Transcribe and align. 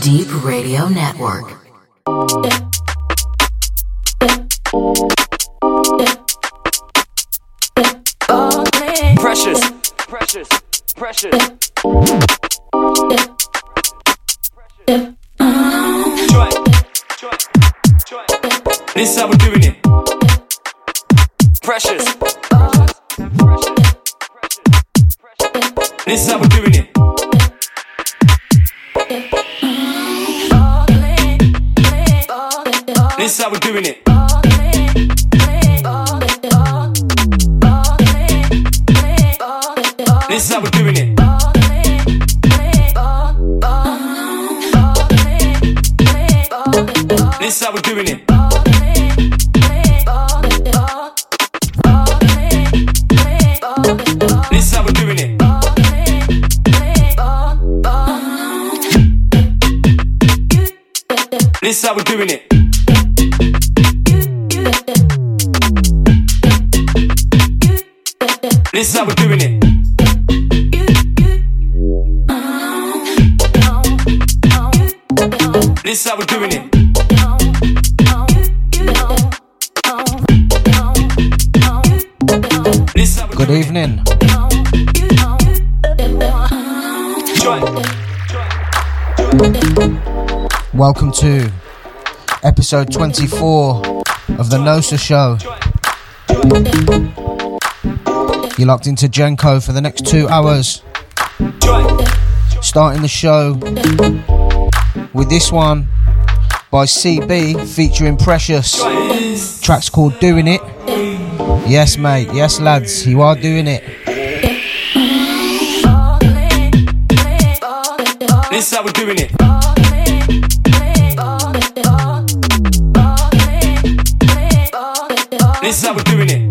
Deep 0.00 0.28
Radio 0.42 0.88
Network. 0.88 1.44
Precious, 9.16 9.60
precious, 9.98 10.48
precious. 10.96 11.30
This 18.94 19.10
is 19.10 19.18
how 19.18 19.28
we're 19.28 19.36
doing 19.36 19.62
it. 19.64 19.76
Precious. 21.62 22.04
This 26.06 26.22
is 26.22 26.30
how 26.30 26.40
we're 26.40 26.48
doing 26.48 26.74
it. 26.74 27.15
This 29.08 29.22
is 33.22 33.38
how 33.38 33.52
we're 33.52 33.60
doing 33.60 33.84
it. 33.84 34.04
This 40.28 40.42
is 40.42 40.52
how 40.52 40.60
we're 40.60 40.70
doing 40.70 40.96
it. 40.96 41.16
This 47.38 47.54
is 47.54 47.64
how 47.64 47.72
we're 47.72 47.80
doing 47.82 48.08
it. 48.08 48.35
This 61.66 61.82
is 61.82 61.88
how 61.88 61.96
we're 61.96 62.04
doing 62.04 62.30
it. 62.30 62.48
This 68.72 68.88
is 68.88 68.94
how 68.96 69.04
we're 69.04 69.14
doing 69.16 69.40
it. 69.40 69.60
This 75.82 75.98
is 75.98 76.06
how 76.08 76.16
we're 76.16 76.24
doing 76.26 76.52
it. 76.52 76.62
Good 83.36 83.50
evening. 83.50 84.15
Welcome 90.76 91.10
to 91.12 91.50
episode 92.42 92.92
24 92.92 94.02
of 94.36 94.50
the 94.50 94.58
Nosa 94.58 94.98
Show. 94.98 95.38
You're 98.58 98.66
locked 98.66 98.86
into 98.86 99.08
Jenko 99.08 99.64
for 99.64 99.72
the 99.72 99.80
next 99.80 100.04
two 100.04 100.28
hours. 100.28 100.82
Starting 102.60 103.00
the 103.00 103.08
show 103.08 103.54
with 105.14 105.30
this 105.30 105.50
one 105.50 105.88
by 106.70 106.84
CB 106.84 107.66
featuring 107.74 108.18
Precious. 108.18 108.78
Track's 109.62 109.88
called 109.88 110.20
Doing 110.20 110.46
It. 110.46 110.60
Yes, 111.66 111.96
mate. 111.96 112.28
Yes, 112.34 112.60
lads. 112.60 113.06
You 113.06 113.22
are 113.22 113.34
doing 113.34 113.66
it. 113.66 113.82
This 118.50 118.70
is 118.70 118.76
how 118.76 118.84
we're 118.84 118.92
doing 118.92 119.18
it. 119.18 119.45
This 125.66 125.82
is 125.82 125.88
how 125.88 125.96
we're 125.96 126.02
doing 126.04 126.30
it. 126.30 126.45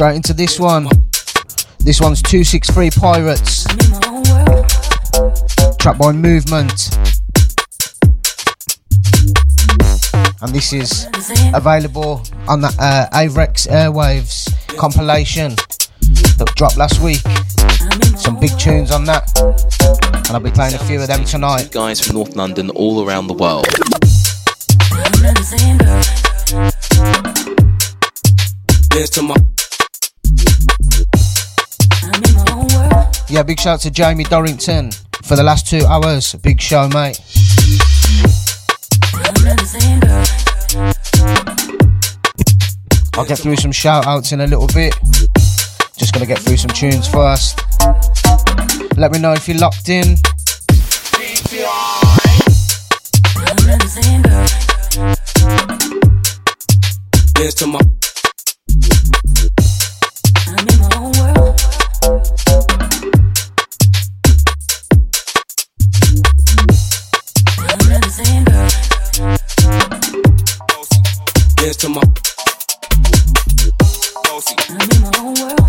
Straight 0.00 0.16
into 0.16 0.32
this 0.32 0.58
one. 0.58 0.88
This 1.80 2.00
one's 2.00 2.22
263 2.22 2.90
Pirates. 2.92 3.64
Track 5.76 5.98
by 5.98 6.12
Movement. 6.12 6.88
And 10.40 10.54
this 10.54 10.72
is 10.72 11.06
available 11.52 12.22
on 12.48 12.62
the 12.62 12.74
uh, 12.80 13.14
Avrex 13.14 13.68
Airwaves 13.68 14.48
compilation 14.78 15.50
that 16.38 16.50
dropped 16.56 16.78
last 16.78 17.02
week. 17.02 17.20
Some 18.16 18.40
big 18.40 18.58
tunes 18.58 18.90
on 18.92 19.04
that. 19.04 19.30
And 20.14 20.30
I'll 20.30 20.40
be 20.40 20.50
playing 20.50 20.76
a 20.76 20.78
few 20.78 21.02
of 21.02 21.08
them 21.08 21.26
tonight. 21.26 21.72
guys 21.72 22.00
from 22.00 22.14
North 22.16 22.34
London 22.36 22.70
all 22.70 23.06
around 23.06 23.26
the 23.26 23.34
world. 23.34 23.66
Yeah, 33.30 33.44
big 33.44 33.60
shout 33.60 33.74
out 33.74 33.80
to 33.82 33.92
Jamie 33.92 34.24
Dorrington 34.24 34.90
for 35.22 35.36
the 35.36 35.44
last 35.44 35.68
two 35.68 35.86
hours. 35.86 36.34
Big 36.42 36.60
show, 36.60 36.88
mate. 36.88 37.20
I'll 43.14 43.24
get 43.24 43.38
through 43.38 43.54
some 43.54 43.70
shout 43.70 44.04
outs 44.08 44.32
in 44.32 44.40
a 44.40 44.48
little 44.48 44.66
bit. 44.66 44.96
Just 45.96 46.12
gonna 46.12 46.26
get 46.26 46.40
through 46.40 46.56
some 46.56 46.70
tunes 46.70 47.06
first. 47.06 47.60
Let 48.96 49.12
me 49.12 49.20
know 49.20 49.32
if 49.32 49.46
you're 49.46 49.58
locked 49.58 49.88
in. 49.88 50.16
dance 71.60 71.76
to 71.76 71.88
my 71.90 72.00
bossy. 74.24 74.56
I'm 74.70 74.90
in 74.90 75.00
my 75.02 75.12
own 75.18 75.34
world. 75.40 75.60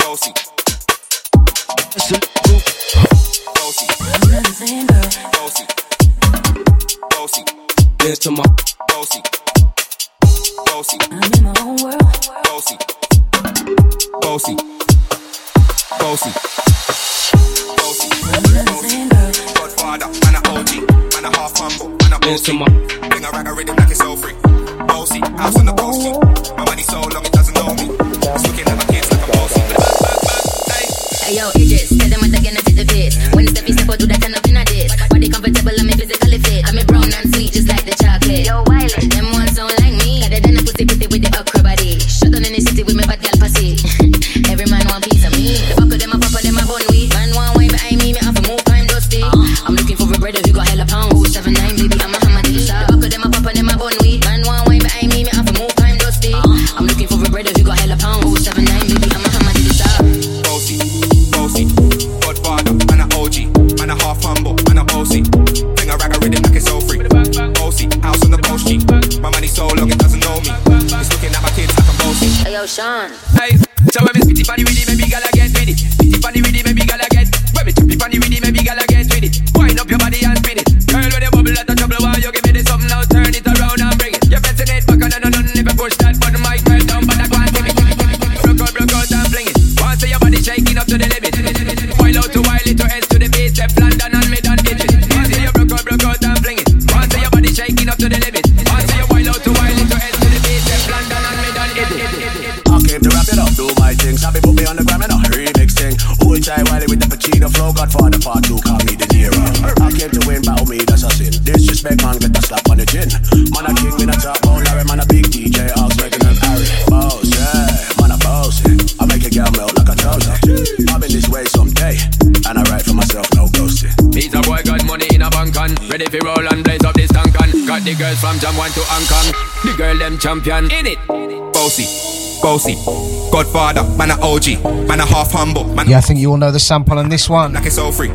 Bossy. 0.00 0.32
Bossy. 3.56 3.86
I'm 4.00 4.24
not 4.30 4.44
the 4.44 4.52
same 4.52 4.86
girl. 4.86 5.08
Bossy. 5.32 5.64
Bossy. 7.10 7.42
Dance 7.98 8.18
to 8.18 8.30
my 8.30 8.44
bossy. 8.88 9.20
Bossy. 10.66 10.98
I'm 11.10 11.32
in 11.32 11.44
my 11.44 11.54
own 11.60 11.76
world. 11.82 12.04
Bossy. 12.44 12.76
Bossy. 14.20 14.56
Bossy. 15.98 16.30
Bossy. 17.78 18.08
I'm 18.24 18.42
not 18.42 18.66
the 18.66 18.74
same 18.82 19.08
girl 19.08 19.59
father, 19.80 20.08
man 20.22 20.36
a 20.36 20.40
OG, 20.52 20.72
man 21.16 21.24
a 21.24 21.30
half 21.40 21.56
humble, 21.56 21.88
man 22.04 22.12
a 22.12 22.18
bossy. 22.20 22.52
Bring 23.08 23.24
a 23.24 23.30
rag 23.32 23.48
a 23.48 23.52
rhythm 23.52 23.76
like 23.76 23.90
it's 23.90 24.00
all 24.00 24.16
free. 24.16 24.36
Bossy, 24.86 25.20
house 25.40 25.56
on 25.58 25.64
the 25.64 25.72
bossy. 25.72 26.12
My 26.56 26.64
money 26.68 26.82
so 26.82 27.00
long 27.00 27.24
it 27.24 27.32
doesn't 27.32 27.54
know 27.56 27.72
me. 27.80 27.88
It's 27.88 28.44
looking 28.46 28.66
at 28.68 28.76
my 28.76 28.84
kids 28.92 29.08
like 29.10 29.24
a 29.24 29.28
bossy. 29.32 29.60
Hey 31.24 31.36
yo, 31.40 31.48
Idris, 31.56 31.96
tell 31.96 32.08
them 32.12 32.20
what 32.20 32.38
again 32.38 32.56
I 32.56 32.62
did 32.68 32.76
the 32.76 32.86
bit. 32.92 33.16
When 33.34 33.44
it's 33.44 33.52
stepping 33.56 33.74
step 33.74 33.88
or 33.88 33.96
do 33.96 34.06
that, 34.06 34.20
turn 34.20 34.34
up 34.36 34.46
in 34.46 34.56
a 34.60 34.64
dish. 34.68 34.92
Body 35.08 35.28
comfortable, 35.32 35.76
I'm 35.80 35.88
physically 35.96 36.38
fit. 36.44 36.60
I'm 36.68 36.76
brown 36.86 37.08
and 37.08 37.26
sweet, 37.32 37.52
just 37.52 37.68
like 37.68 37.84
the 37.88 37.96
chocolate. 37.96 38.44
Yo, 38.44 38.62
Wiley. 38.68 39.19
motion. 72.70 73.10
Hey, 73.34 73.56
so 73.90 74.04
when 74.04 74.14
me 74.14 74.20
spitty 74.20 74.46
body 74.46 74.62
with 74.64 74.78
it, 74.78 74.86
baby 74.86 75.10
girl 75.10 75.20
I 75.24 75.30
get 75.32 75.50
with 75.50 75.68
it. 75.68 75.76
Spitty 75.76 76.22
body 76.22 76.40
with 76.42 76.54
it. 76.54 76.69
girls 128.00 128.18
from 128.18 128.38
Jam 128.38 128.56
1 128.56 128.70
to 128.70 128.80
Hong 128.84 129.04
Kong. 129.12 129.28
The 129.62 129.76
girl 129.76 129.98
them 129.98 130.16
champion 130.16 130.64
in 130.72 130.86
it. 130.86 130.98
Bossy, 131.52 131.84
bossy. 132.40 132.74
Godfather, 133.30 133.84
man 133.98 134.10
a 134.10 134.16
OG, 134.24 134.88
man 134.88 135.00
a 135.00 135.04
half 135.04 135.32
humble. 135.32 135.64
Man 135.74 135.86
yeah, 135.86 135.98
I 135.98 136.00
think 136.00 136.18
you 136.18 136.30
all 136.30 136.38
know 136.38 136.50
the 136.50 136.58
sample 136.58 136.98
on 136.98 137.10
this 137.10 137.28
one. 137.28 137.52
Like 137.52 137.66
it's 137.66 137.76
all 137.76 137.92
free. 137.92 138.08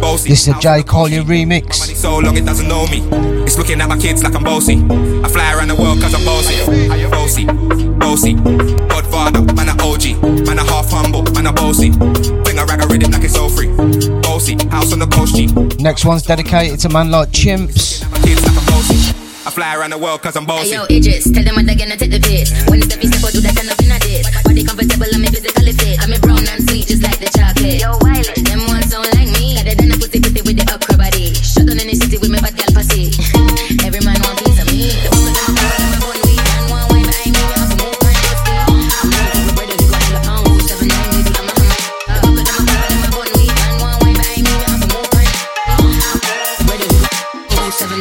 Bossy. 0.00 0.30
This 0.30 0.48
is 0.48 0.56
a 0.56 0.58
J 0.58 0.82
Collier 0.82 1.22
remix. 1.22 1.74
so 1.74 2.16
long 2.16 2.38
it 2.38 2.46
doesn't 2.46 2.66
know 2.66 2.86
me. 2.86 3.02
It's 3.44 3.58
looking 3.58 3.78
at 3.82 3.90
my 3.90 3.98
kids 3.98 4.24
like 4.24 4.34
I'm 4.34 4.42
bossy. 4.42 4.76
I 4.76 5.28
fly 5.28 5.52
around 5.52 5.68
the 5.68 5.76
world 5.76 6.00
cause 6.00 6.14
I'm 6.14 6.24
bossy. 6.24 6.56
I 6.90 6.96
am 6.96 7.10
Bossy, 7.10 7.44
bossy. 8.00 8.34
Godfather, 8.88 9.42
man 9.52 9.68
a 9.68 9.76
OG, 9.84 10.46
man 10.46 10.58
a 10.58 10.64
half 10.64 10.88
humble, 10.88 11.24
man 11.34 11.46
a 11.46 11.52
bossy. 11.52 11.90
Bring 11.90 12.58
a 12.58 12.64
rag 12.64 12.82
a 12.82 12.86
rhythm 12.86 13.10
like 13.10 13.24
it's 13.24 13.36
all 13.36 13.50
free. 13.50 13.68
Bossy, 14.22 14.56
house 14.70 14.94
on 14.94 15.00
the 15.00 15.06
coast 15.06 15.36
Next 15.78 16.06
one's 16.06 16.22
dedicated 16.22 16.80
to 16.80 16.88
man 16.88 17.10
like 17.10 17.28
Chimps. 17.28 17.96
I 19.46 19.50
fly 19.50 19.76
around 19.76 19.90
the 19.90 19.98
world 19.98 20.20
cause 20.22 20.34
I'm 20.34 20.44
bossy. 20.44 20.70
Hey, 20.70 20.74
yo, 20.74 20.82
Idris, 20.90 21.30
tell 21.30 21.44
them 21.44 21.54
what 21.54 21.66
they're 21.66 21.76
gonna 21.78 21.96
take 21.96 22.10
the 22.10 22.18
piss. 22.18 22.50
When 22.66 22.82
it's 22.82 22.92
every 22.92 23.06
step 23.06 23.22
I 23.22 23.30
do 23.30 23.40
that, 23.46 23.54
I 23.54 23.62
know 23.62 23.94
I 23.94 23.98
did. 24.02 24.26
Body 24.42 24.64
comfortable, 24.66 25.06
I'm 25.06 25.22
physically 25.22 25.72
fit. 25.72 26.02
I'm 26.02 26.12
a 26.12 26.18
brown 26.18 26.42
and 26.50 26.68
sweet, 26.68 26.90
just 26.90 27.02
like 27.06 27.22
the 27.22 27.30
chocolate. 27.30 27.78
Yo, 27.78 27.94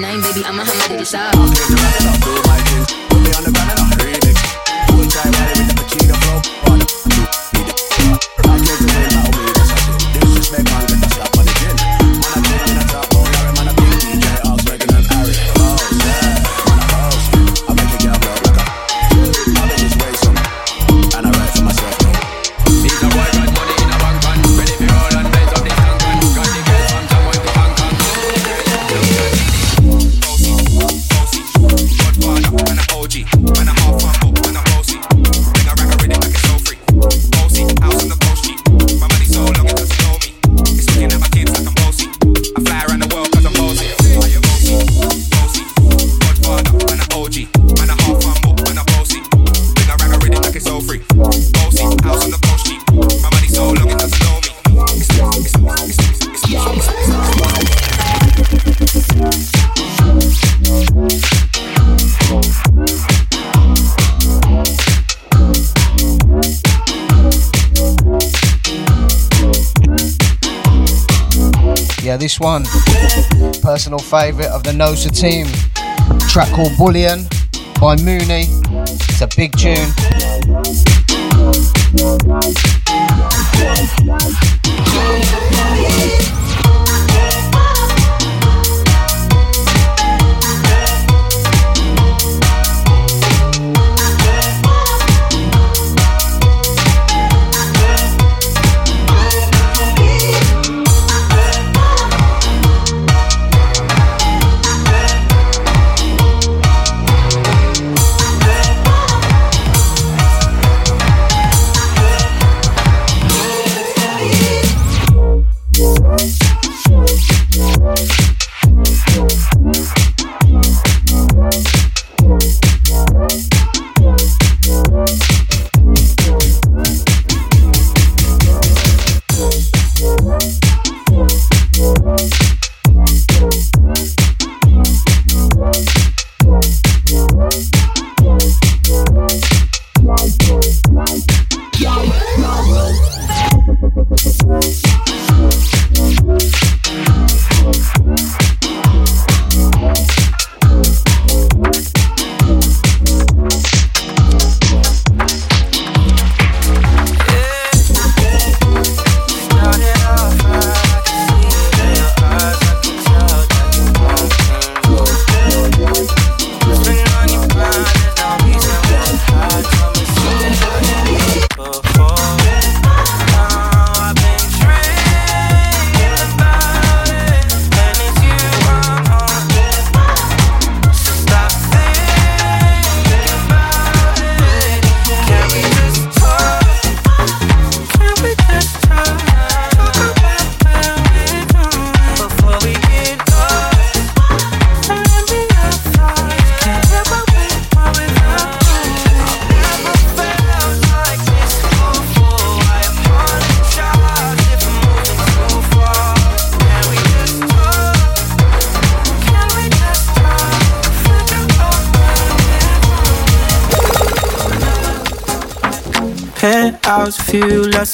baby, 0.01 0.44
I'ma 0.45 0.63
hammer 0.63 0.97
this 0.97 1.13
my 2.47 2.57
thing, 2.68 2.86
put 3.09 3.21
me 3.21 3.31
on 3.33 3.44
the 3.44 3.51
ground 3.53 3.71
and 3.71 4.01
I'm. 4.01 4.25
this 72.25 72.39
one. 72.39 72.63
Personal 73.61 73.99
favourite 73.99 74.49
of 74.49 74.63
the 74.63 74.71
NOSA 74.71 75.11
team. 75.11 75.45
Track 76.27 76.49
called 76.55 76.75
Bullion 76.75 77.27
by 77.79 77.95
Mooney. 77.97 78.45
It's 78.49 79.21
a 79.21 79.27
big 79.37 79.55
tune. 79.55 79.91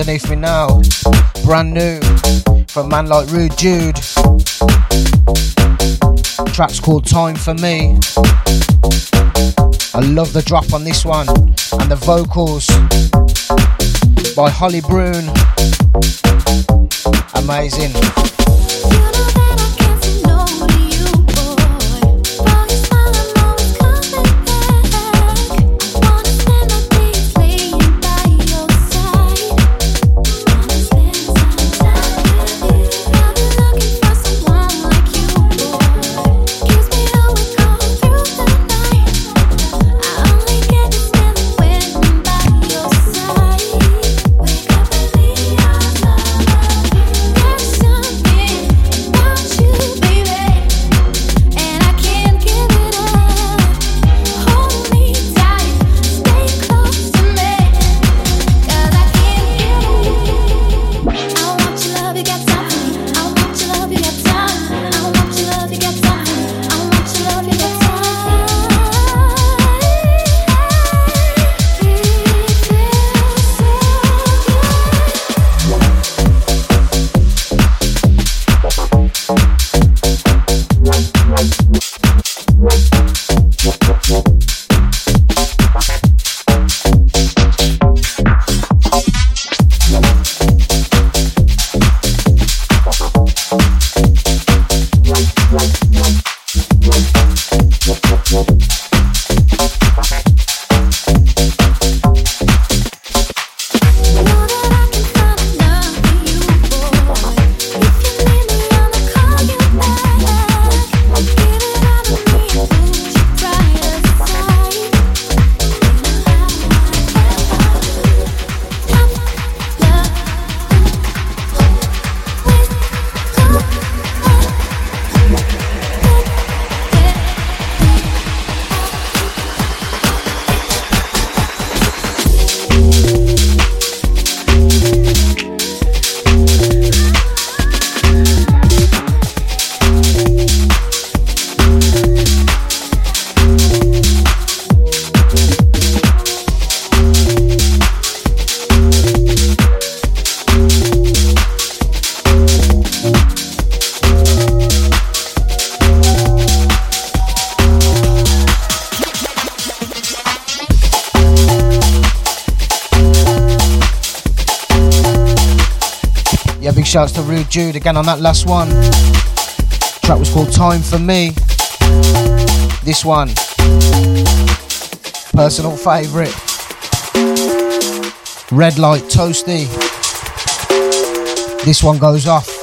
Underneath 0.00 0.30
me 0.30 0.36
now. 0.36 0.80
Brand 1.44 1.74
new 1.74 2.00
from 2.68 2.88
man 2.88 3.06
like 3.06 3.28
Rude 3.28 3.56
Jude. 3.58 3.96
Track's 6.54 6.80
called 6.80 7.04
Time 7.04 7.34
for 7.36 7.52
Me. 7.52 7.98
I 9.92 10.00
love 10.00 10.32
the 10.32 10.42
drop 10.46 10.72
on 10.72 10.84
this 10.84 11.04
one 11.04 11.28
and 11.28 11.90
the 11.90 11.98
vocals 12.00 12.66
by 14.34 14.48
Holly 14.48 14.80
Brune. 14.80 15.28
Amazing. 17.34 18.39
Jude 167.50 167.74
again 167.74 167.96
on 167.96 168.04
that 168.06 168.20
last 168.20 168.46
one. 168.46 168.68
Track 170.02 170.20
was 170.20 170.30
called 170.30 170.52
Time 170.52 170.80
for 170.82 171.00
Me. 171.00 171.30
This 172.84 173.04
one, 173.04 173.26
personal 175.34 175.76
favourite. 175.76 176.32
Red 178.52 178.78
Light 178.78 179.02
Toasty. 179.02 179.66
This 181.64 181.82
one 181.82 181.98
goes 181.98 182.28
off. 182.28 182.59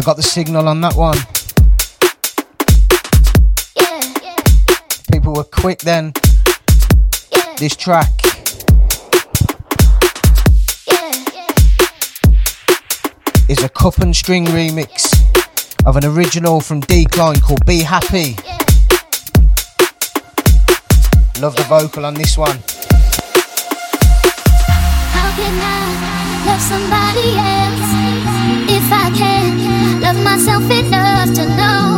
I 0.00 0.02
got 0.02 0.16
the 0.16 0.22
signal 0.22 0.66
on 0.66 0.80
that 0.80 0.94
one. 0.96 1.18
People 5.12 5.34
were 5.34 5.44
quick 5.44 5.80
then. 5.80 6.14
This 7.58 7.76
track. 7.76 8.08
Is 13.50 13.62
a 13.62 13.68
cup 13.68 13.98
and 13.98 14.16
string 14.16 14.46
remix 14.46 15.12
of 15.84 15.98
an 15.98 16.06
original 16.06 16.62
from 16.62 16.80
Decline 16.80 17.38
called 17.40 17.66
Be 17.66 17.80
Happy. 17.80 18.36
Love 21.42 21.56
the 21.56 21.66
vocal 21.68 22.06
on 22.06 22.14
this 22.14 22.38
one. 22.38 22.58
How 25.12 25.30
can 25.36 25.60
I 25.60 26.46
love 26.46 26.62
somebody 26.62 27.36
else 27.36 27.90
if 28.70 28.90
I 28.90 29.10
can't 29.14 29.49
love 30.12 30.24
myself 30.24 30.68
enough 30.70 31.32
to 31.34 31.46
know 31.56 31.89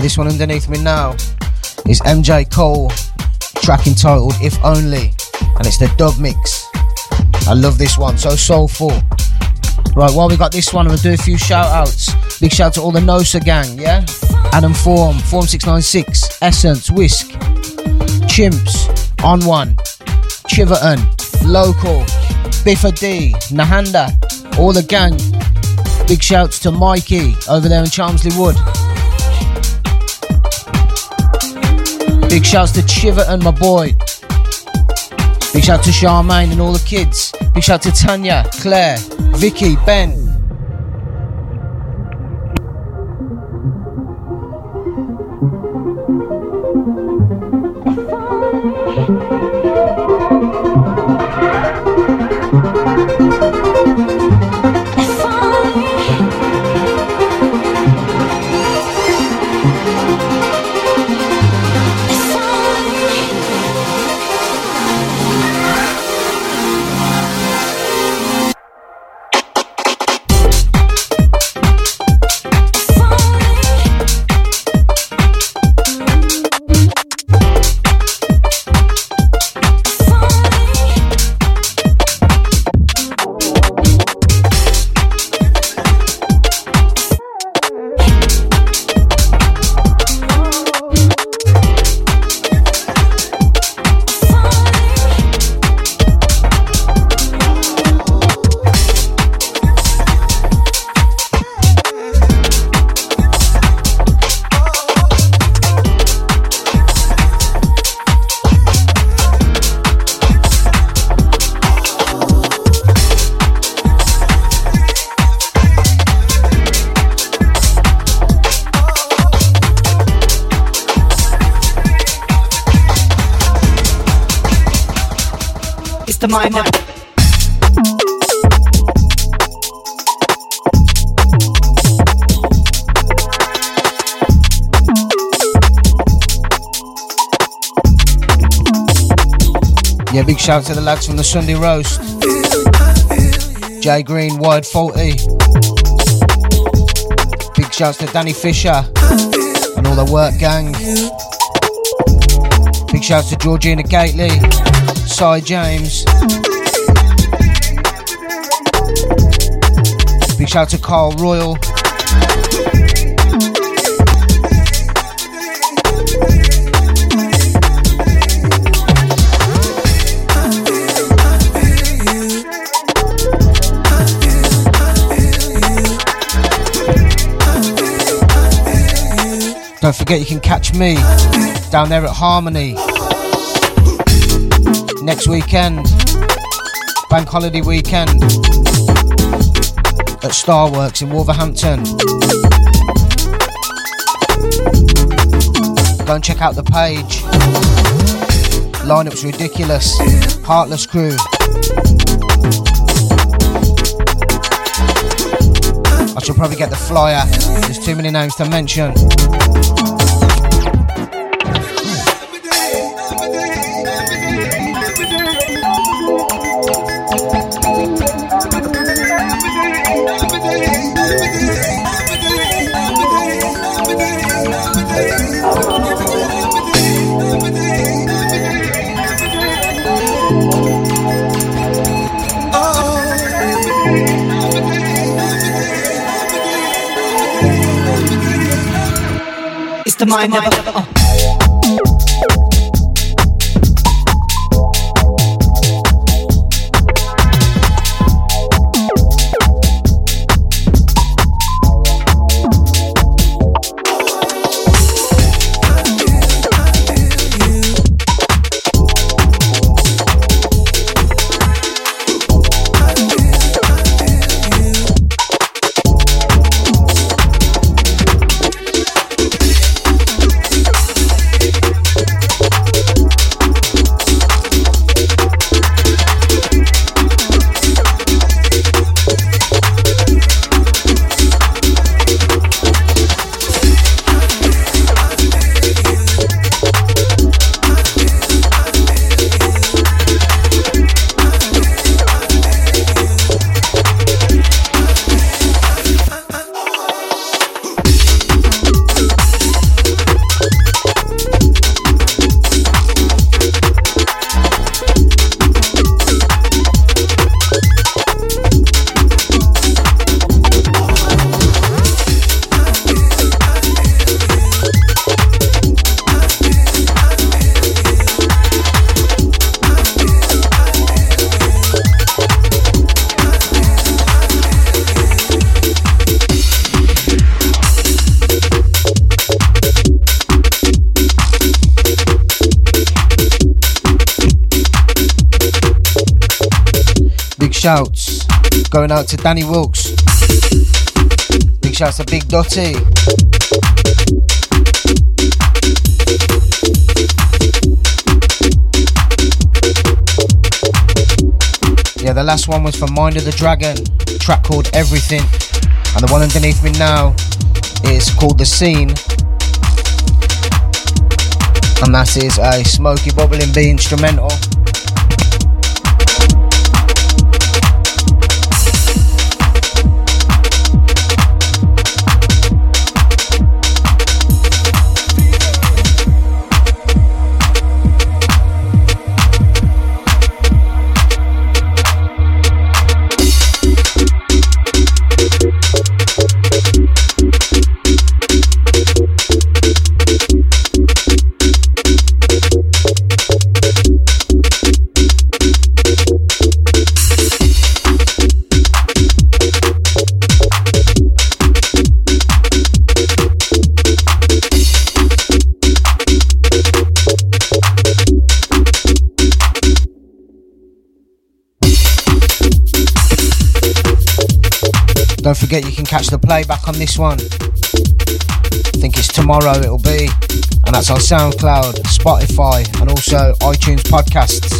Yeah, 0.00 0.04
this 0.04 0.16
one 0.16 0.28
underneath 0.28 0.66
me 0.70 0.82
now 0.82 1.12
is 1.86 2.00
MJ 2.06 2.50
Cole, 2.50 2.88
track 3.56 3.86
entitled 3.86 4.32
If 4.40 4.56
Only, 4.64 5.12
and 5.58 5.66
it's 5.66 5.76
the 5.76 5.92
dub 5.98 6.18
mix. 6.18 6.66
I 7.46 7.52
love 7.52 7.76
this 7.76 7.98
one, 7.98 8.16
so 8.16 8.30
soulful. 8.30 8.92
Right, 9.94 10.10
while 10.10 10.30
we 10.30 10.38
got 10.38 10.52
this 10.52 10.72
one, 10.72 10.86
I'm 10.86 10.92
gonna 10.92 11.02
do 11.02 11.12
a 11.12 11.18
few 11.18 11.36
shout 11.36 11.66
outs. 11.66 12.14
Big 12.40 12.50
shout 12.50 12.72
to 12.74 12.80
all 12.80 12.92
the 12.92 13.00
Nosa 13.00 13.44
gang, 13.44 13.78
yeah? 13.78 14.06
Adam 14.54 14.72
Form, 14.72 15.18
Form 15.18 15.46
696, 15.46 16.38
Essence, 16.40 16.90
Wisk, 16.90 17.32
Chimps, 18.24 18.88
ON1, 19.18 19.76
Chiverton, 20.48 20.98
Local, 21.44 22.00
Biffa 22.64 22.98
D, 22.98 23.34
Nahanda, 23.54 24.16
all 24.58 24.72
the 24.72 24.82
gang. 24.82 25.18
Big 26.06 26.22
shouts 26.22 26.58
to 26.60 26.70
Mikey 26.70 27.34
over 27.50 27.68
there 27.68 27.84
in 27.84 27.90
Chelmsley 27.90 28.30
Wood. 28.38 28.56
Big 32.30 32.46
shouts 32.46 32.70
to 32.70 32.80
Chiverton, 32.82 33.42
my 33.42 33.50
boy. 33.50 33.86
Big 35.52 35.64
shout 35.64 35.82
to 35.82 35.90
Charmaine 35.90 36.52
and 36.52 36.60
all 36.60 36.72
the 36.72 36.82
kids. 36.86 37.34
Big 37.54 37.64
shout 37.64 37.82
to 37.82 37.90
Tanya, 37.90 38.44
Claire, 38.52 38.98
Vicky, 39.34 39.74
Ben. 39.84 40.19
Shout 140.50 140.64
to 140.64 140.74
the 140.74 140.80
lads 140.80 141.06
from 141.06 141.16
the 141.16 141.22
Sunday 141.22 141.54
Roast. 141.54 142.00
Jay 143.80 144.02
Green, 144.02 144.36
Wide 144.38 144.66
Faulty. 144.66 145.12
Big 147.54 147.72
shouts 147.72 147.98
to 147.98 148.06
Danny 148.06 148.32
Fisher 148.32 148.84
and 149.76 149.86
all 149.86 149.94
the 149.94 150.10
work 150.12 150.36
gang. 150.40 150.72
Big 152.90 153.04
shouts 153.04 153.28
to 153.28 153.36
Georgina 153.36 153.84
Gately, 153.84 154.40
Cy 155.06 155.38
James. 155.38 156.04
Big 160.36 160.48
shout 160.48 160.68
to 160.70 160.78
Carl 160.78 161.12
Royal. 161.12 161.56
Don't 179.80 179.96
forget 179.96 180.20
you 180.20 180.26
can 180.26 180.40
catch 180.40 180.74
me 180.74 180.96
down 181.70 181.88
there 181.88 182.04
at 182.04 182.10
Harmony 182.10 182.74
next 185.02 185.26
weekend, 185.26 185.84
bank 187.08 187.26
holiday 187.26 187.62
weekend 187.62 188.22
at 190.22 190.32
Starworks 190.32 191.00
in 191.00 191.08
Wolverhampton. 191.08 191.82
Go 196.04 196.14
and 196.14 196.22
check 196.22 196.42
out 196.42 196.54
the 196.56 196.62
page. 196.62 197.22
Lineup's 198.84 199.24
ridiculous. 199.24 199.96
Heartless 200.44 200.84
crew. 200.84 201.16
I 206.14 206.22
should 206.22 206.36
probably 206.36 206.56
get 206.56 206.68
the 206.68 206.76
flyer. 206.76 207.24
There's 207.62 207.78
too 207.78 207.96
many 207.96 208.10
names 208.10 208.34
to 208.36 208.48
mention. 208.50 208.92
Mind 240.10 240.34
of 240.34 240.44
uh. 240.44 240.69
Shouts 337.70 338.24
going 338.70 338.90
out 338.90 339.06
to 339.06 339.16
Danny 339.16 339.44
Wilkes. 339.44 339.90
Big 341.60 341.72
shouts 341.72 341.98
to 341.98 342.04
Big 342.04 342.26
Dotty. 342.26 342.72
Yeah, 352.02 352.12
the 352.12 352.24
last 352.24 352.48
one 352.48 352.64
was 352.64 352.74
from 352.74 352.92
Mind 352.92 353.16
of 353.16 353.24
the 353.24 353.34
Dragon, 353.36 353.76
track 354.18 354.42
called 354.42 354.68
Everything. 354.72 355.22
And 355.94 356.02
the 356.02 356.08
one 356.10 356.22
underneath 356.22 356.64
me 356.64 356.72
now 356.72 357.14
is 357.84 358.10
called 358.10 358.38
The 358.38 358.46
Scene. 358.46 358.90
And 361.84 361.94
that 361.94 362.16
is 362.16 362.36
a 362.38 362.64
smoky 362.64 363.12
bubbling 363.12 363.52
B 363.54 363.70
instrumental. 363.70 364.30
Forget 415.50 415.68
you 415.68 415.74
can 415.74 415.84
catch 415.84 416.06
the 416.06 416.18
playback 416.18 416.68
on 416.68 416.74
this 416.74 416.96
one. 416.96 417.18
I 417.18 418.78
think 418.78 418.96
it's 418.96 419.08
tomorrow 419.08 419.58
it'll 419.58 419.78
be. 419.78 420.08
And 420.64 420.72
that's 420.72 420.90
on 420.90 420.98
SoundCloud, 420.98 421.74
Spotify, 421.90 422.80
and 422.80 422.88
also 422.88 423.32
iTunes 423.40 423.82
podcasts. 423.82 424.59